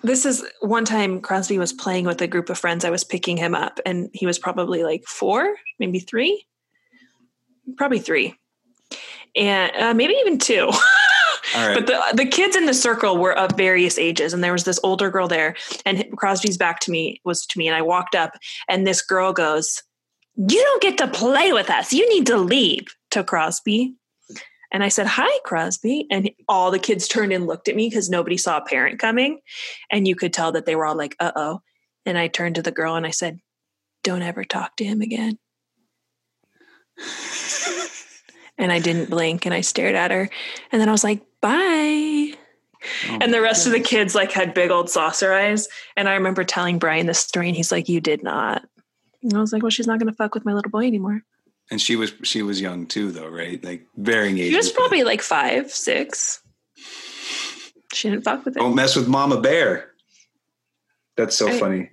[0.03, 2.85] this is one time Crosby was playing with a group of friends.
[2.85, 6.45] I was picking him up, and he was probably like four, maybe three,
[7.77, 8.35] probably three,
[9.35, 10.69] and uh, maybe even two.
[11.55, 11.73] Right.
[11.75, 14.79] But the the kids in the circle were of various ages, and there was this
[14.83, 15.55] older girl there,
[15.85, 19.33] and Crosby's back to me was to me, and I walked up, and this girl
[19.33, 19.81] goes,
[20.35, 21.91] "You don't get to play with us.
[21.91, 23.95] You need to leave." To Crosby,
[24.71, 28.09] and I said, "Hi, Crosby," and all the kids turned and looked at me because
[28.09, 29.39] nobody saw a parent coming,
[29.89, 31.61] and you could tell that they were all like, "Uh oh,"
[32.05, 33.39] and I turned to the girl and I said,
[34.03, 35.39] "Don't ever talk to him again."
[38.57, 40.29] And I didn't blink and I stared at her.
[40.71, 42.33] And then I was like, bye.
[43.09, 45.67] Oh And the rest of the kids like had big old saucer eyes.
[45.95, 48.65] And I remember telling Brian this story and he's like, You did not.
[49.23, 51.21] And I was like, Well, she's not gonna fuck with my little boy anymore.
[51.71, 53.63] And she was she was young too, though, right?
[53.63, 54.49] Like varying ages.
[54.51, 56.41] She was probably like five, six.
[57.93, 58.59] She didn't fuck with it.
[58.59, 59.91] Don't mess with Mama Bear.
[61.17, 61.59] That's so Right.
[61.59, 61.89] funny.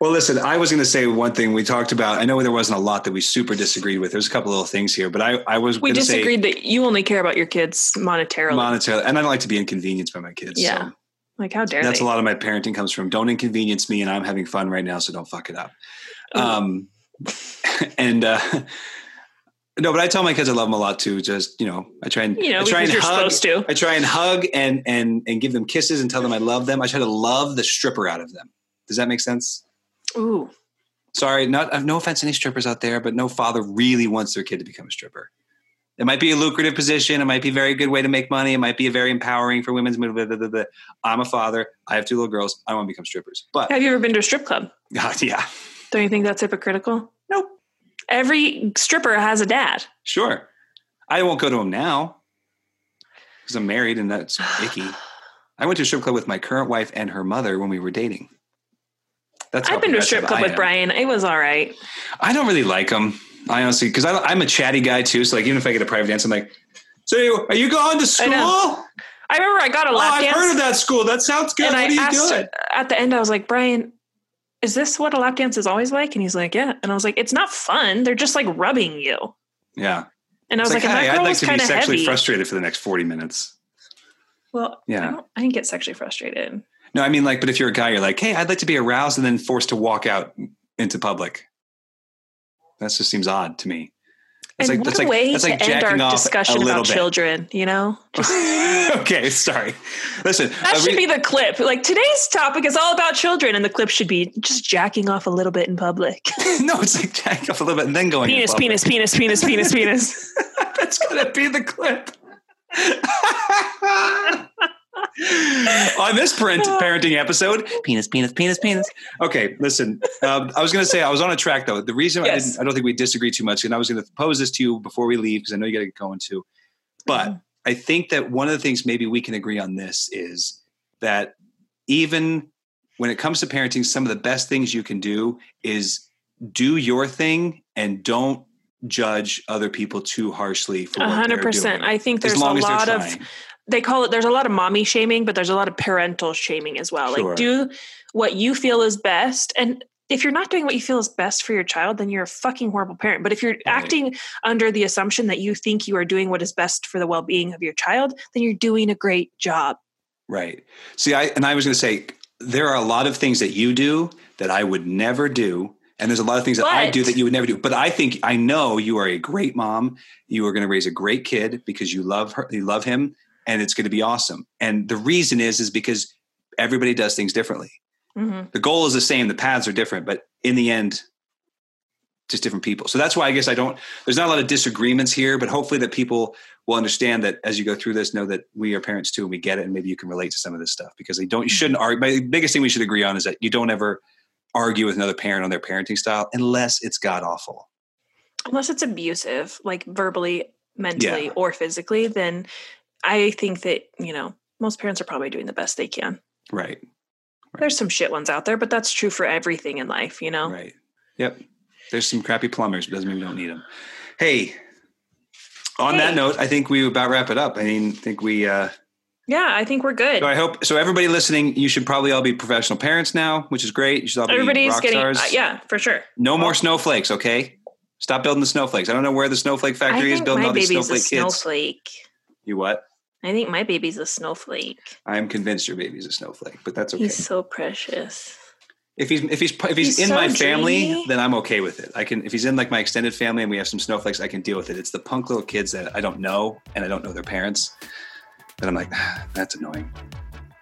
[0.00, 2.18] Well, listen, I was going to say one thing we talked about.
[2.18, 4.12] I know there wasn't a lot that we super disagreed with.
[4.12, 6.62] There's a couple little things here, but I, I was we to say disagreed that
[6.62, 8.52] you only care about your kids monetarily.
[8.52, 10.60] monetarily, and I don't like to be inconvenienced by my kids.
[10.60, 10.90] Yeah.
[10.90, 10.92] So
[11.38, 12.04] like, how dare that's they?
[12.04, 14.84] a lot of my parenting comes from don't inconvenience me, and I'm having fun right
[14.84, 15.72] now, so don't fuck it up.
[16.32, 16.88] Um,
[17.98, 18.38] and uh,
[19.80, 21.20] no, but I tell my kids I love them a lot too.
[21.20, 23.30] Just you know, I try and you know, I try and you're hug.
[23.30, 23.64] supposed to.
[23.68, 26.66] I try and hug and and and give them kisses and tell them I love
[26.66, 26.80] them.
[26.82, 28.50] I try to love the stripper out of them.
[28.86, 29.64] Does that make sense?
[30.16, 30.50] Ooh.
[31.14, 34.34] Sorry, not uh, no offense to any strippers out there, but no father really wants
[34.34, 35.30] their kid to become a stripper.
[35.96, 37.20] It might be a lucrative position.
[37.20, 38.52] It might be a very good way to make money.
[38.54, 39.96] It might be a very empowering for women's.
[39.96, 40.64] Blah, blah, blah, blah.
[41.02, 41.68] I'm a father.
[41.88, 42.62] I have two little girls.
[42.66, 43.48] I don't want to become strippers.
[43.52, 44.70] But Have you ever been to a strip club?
[44.94, 45.44] God, yeah,
[45.90, 47.12] Don't you think that's hypocritical?
[47.28, 47.46] Nope.
[48.08, 49.84] Every stripper has a dad.
[50.04, 50.48] sure.
[51.10, 52.18] I won't go to him now
[53.42, 54.84] because I'm married and that's icky.
[55.58, 57.80] I went to a strip club with my current wife and her mother when we
[57.80, 58.28] were dating.
[59.52, 60.56] That's I've been to a strip club with.
[60.56, 60.90] Brian.
[60.90, 61.74] It was all right.
[62.20, 63.18] I don't really like them.
[63.48, 65.24] I honestly, because I'm a chatty guy too.
[65.24, 66.52] So like, even if I get a private dance, I'm like,
[67.04, 68.32] "So are you going to school?
[68.32, 68.36] I.
[68.42, 68.84] Oh,
[69.30, 70.36] I remember I got a oh, lap oh, I've dance.
[70.36, 71.04] heard of that school.
[71.04, 71.66] That sounds good.
[71.66, 72.46] and what I are you asked doing?
[72.74, 73.92] at the end, I was like, Brian,
[74.62, 76.14] is this what a lap dance is always like?
[76.14, 76.74] And he's like, Yeah.
[76.82, 78.04] And I was like, It's not fun.
[78.04, 79.34] They're just like rubbing you.
[79.76, 80.06] Yeah,
[80.50, 82.04] And I was like, and hey, that I'd like to be sexually heavy.
[82.04, 83.54] frustrated for the next 40 minutes.
[84.52, 85.06] Well, Yeah.
[85.06, 86.62] I, don't, I didn't get sexually frustrated.
[86.98, 88.66] No, I mean like, but if you're a guy, you're like, hey, I'd like to
[88.66, 90.34] be aroused and then forced to walk out
[90.78, 91.44] into public.
[92.80, 93.92] That just seems odd to me.
[94.58, 96.92] That's and like what that's a like way that's to end our discussion about bit.
[96.92, 97.96] children, you know?
[98.96, 99.74] Okay, sorry.
[100.24, 101.60] Listen, that a should re- be the clip.
[101.60, 105.26] Like today's topic is all about children, and the clip should be just jacking off
[105.26, 106.26] a little bit in public.
[106.62, 108.28] no, it's like jacking off a little bit and then going.
[108.28, 110.34] penis, penis, penis, penis, penis, penis.
[110.80, 112.10] That's gonna be the clip.
[116.00, 118.88] On this parent, parenting episode, penis, penis, penis, penis.
[119.20, 120.00] Okay, listen.
[120.22, 121.80] Um, I was going to say I was on a track though.
[121.80, 124.02] The reason I didn't, I don't think we disagree too much, and I was going
[124.02, 125.94] to pose this to you before we leave because I know you got to get
[125.94, 126.44] going too.
[127.06, 127.42] But Mhm.
[127.66, 130.62] I think that one of the things maybe we can agree on this is
[131.00, 131.34] that
[131.86, 132.48] even
[132.96, 136.00] when it comes to parenting, some of the best things you can do is
[136.52, 138.44] do your thing and don't
[138.86, 141.80] judge other people too harshly for A hundred they're percent.
[141.82, 141.90] doing.
[141.90, 143.18] I think there's a long as they're lot of.
[143.68, 146.32] They call it there's a lot of mommy shaming but there's a lot of parental
[146.32, 147.28] shaming as well Sure.
[147.28, 147.70] like do
[148.12, 151.42] what you feel is best and if you're not doing what you feel is best
[151.42, 153.22] for your child, then you're a fucking horrible parent.
[153.22, 156.52] But if you're acting under the assumption that you think you are doing what is
[156.52, 159.76] best for the well being of your child, then you're doing a great job.
[160.28, 160.64] Right.
[160.96, 162.06] See, I and I was going to say
[162.40, 165.74] there are a lot of things that you do that I would never do.
[165.98, 167.58] And there's a lot of things that I do that you would never do.
[167.58, 169.96] But I think I know you are a great mom.
[170.28, 173.16] You are going to raise a great kid because you love her, you love him,
[173.48, 174.46] and it's going to be awesome.
[174.60, 176.14] And the reason is is because
[176.58, 177.72] everybody does things differently.
[178.14, 181.02] hmm The goal is the same, the paths are different, but in the end,
[182.28, 182.86] just different people.
[182.88, 185.48] So that's why I guess I don't there's not a lot of disagreements here, but
[185.48, 188.80] hopefully that people will understand that as you go through this, know that we are
[188.80, 190.70] parents too and we get it and maybe you can relate to some of this
[190.70, 191.98] stuff because they don't you shouldn't argue.
[191.98, 194.00] My biggest thing we should agree on is that you don't ever
[194.54, 197.68] argue with another parent on their parenting style unless it's god awful.
[198.46, 201.32] Unless it's abusive, like verbally, mentally, Yeah.
[201.34, 202.46] or physically, then
[203.04, 206.20] I think that, you know, most parents are probably doing the best they can.
[206.52, 206.78] Right.
[207.58, 210.50] There's some shit ones out there, but that's true for everything in life, you know?
[210.50, 210.74] Right.
[211.16, 211.40] Yep.
[211.90, 213.64] There's some crappy plumbers, but doesn't mean we don't need them.
[214.18, 214.54] Hey,
[215.78, 217.56] on that note, I think we about wrap it up.
[217.56, 218.68] I mean, I think we uh
[219.26, 220.20] Yeah, I think we're good.
[220.20, 220.76] So I hope so.
[220.76, 224.02] Everybody listening, you should probably all be professional parents now, which is great.
[224.02, 225.18] You should all be Everybody's rock getting, stars.
[225.18, 226.02] uh, yeah, for sure.
[226.16, 227.58] No more snowflakes, okay?
[228.00, 228.88] Stop building the snowflakes.
[228.88, 231.08] I don't know where the snowflake factory is building all these snowflake kids.
[231.08, 231.88] snowflake.
[232.44, 232.84] You what?
[233.24, 234.78] I think my baby's a snowflake.
[235.04, 237.02] I'm convinced your baby's a snowflake, but that's okay.
[237.04, 238.36] He's so precious.
[238.96, 241.04] if he's if he's if he's, He's in so my family, dreamy.
[241.08, 241.90] then I'm okay with it.
[241.96, 244.28] I can if he's in like my extended family and we have some snowflakes, I
[244.28, 244.78] can deal with it.
[244.78, 247.76] It's the punk little kids that I don't know and I don't know their parents.
[248.58, 249.92] That I'm like, "Ah, that's annoying.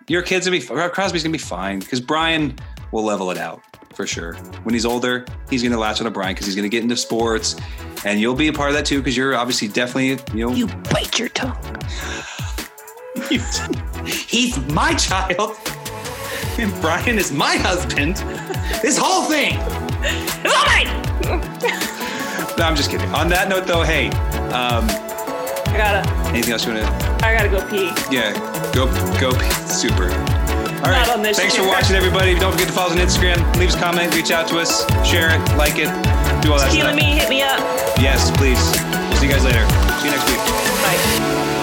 [0.08, 2.56] Your kids gonna be Crosby's gonna be fine because Brian
[2.92, 3.60] will level it out
[3.94, 4.34] for sure.
[4.64, 7.56] When he's older, he's gonna latch on to Brian because he's gonna get into sports,
[8.04, 10.08] and you'll be a part of that too because you're obviously definitely
[10.38, 11.56] you know You bite your tongue.
[14.06, 15.56] He's my child
[16.58, 18.16] and Brian is my husband.
[18.82, 19.58] This whole thing.
[20.02, 20.86] It's all mine!
[22.56, 23.08] No, I'm just kidding.
[23.10, 24.08] On that note, though, hey,
[24.56, 24.88] um,
[25.68, 27.26] I gotta, anything else you want to?
[27.26, 27.92] I gotta go pee.
[28.10, 28.32] Yeah,
[28.72, 28.86] go,
[29.20, 29.50] go, pee.
[29.68, 30.08] super.
[30.84, 31.36] All right.
[31.36, 32.34] Thanks for watching, everybody.
[32.34, 33.56] Don't forget to follow us on Instagram.
[33.58, 35.88] Leave us a comment, reach out to us, share it, like it,
[36.42, 36.72] do all that stuff.
[36.72, 37.10] Healing stuff.
[37.10, 37.60] me, hit me up.
[38.00, 38.60] Yes, please.
[39.18, 39.64] See you guys later.
[40.00, 40.40] See you next week.
[40.80, 41.55] Bye.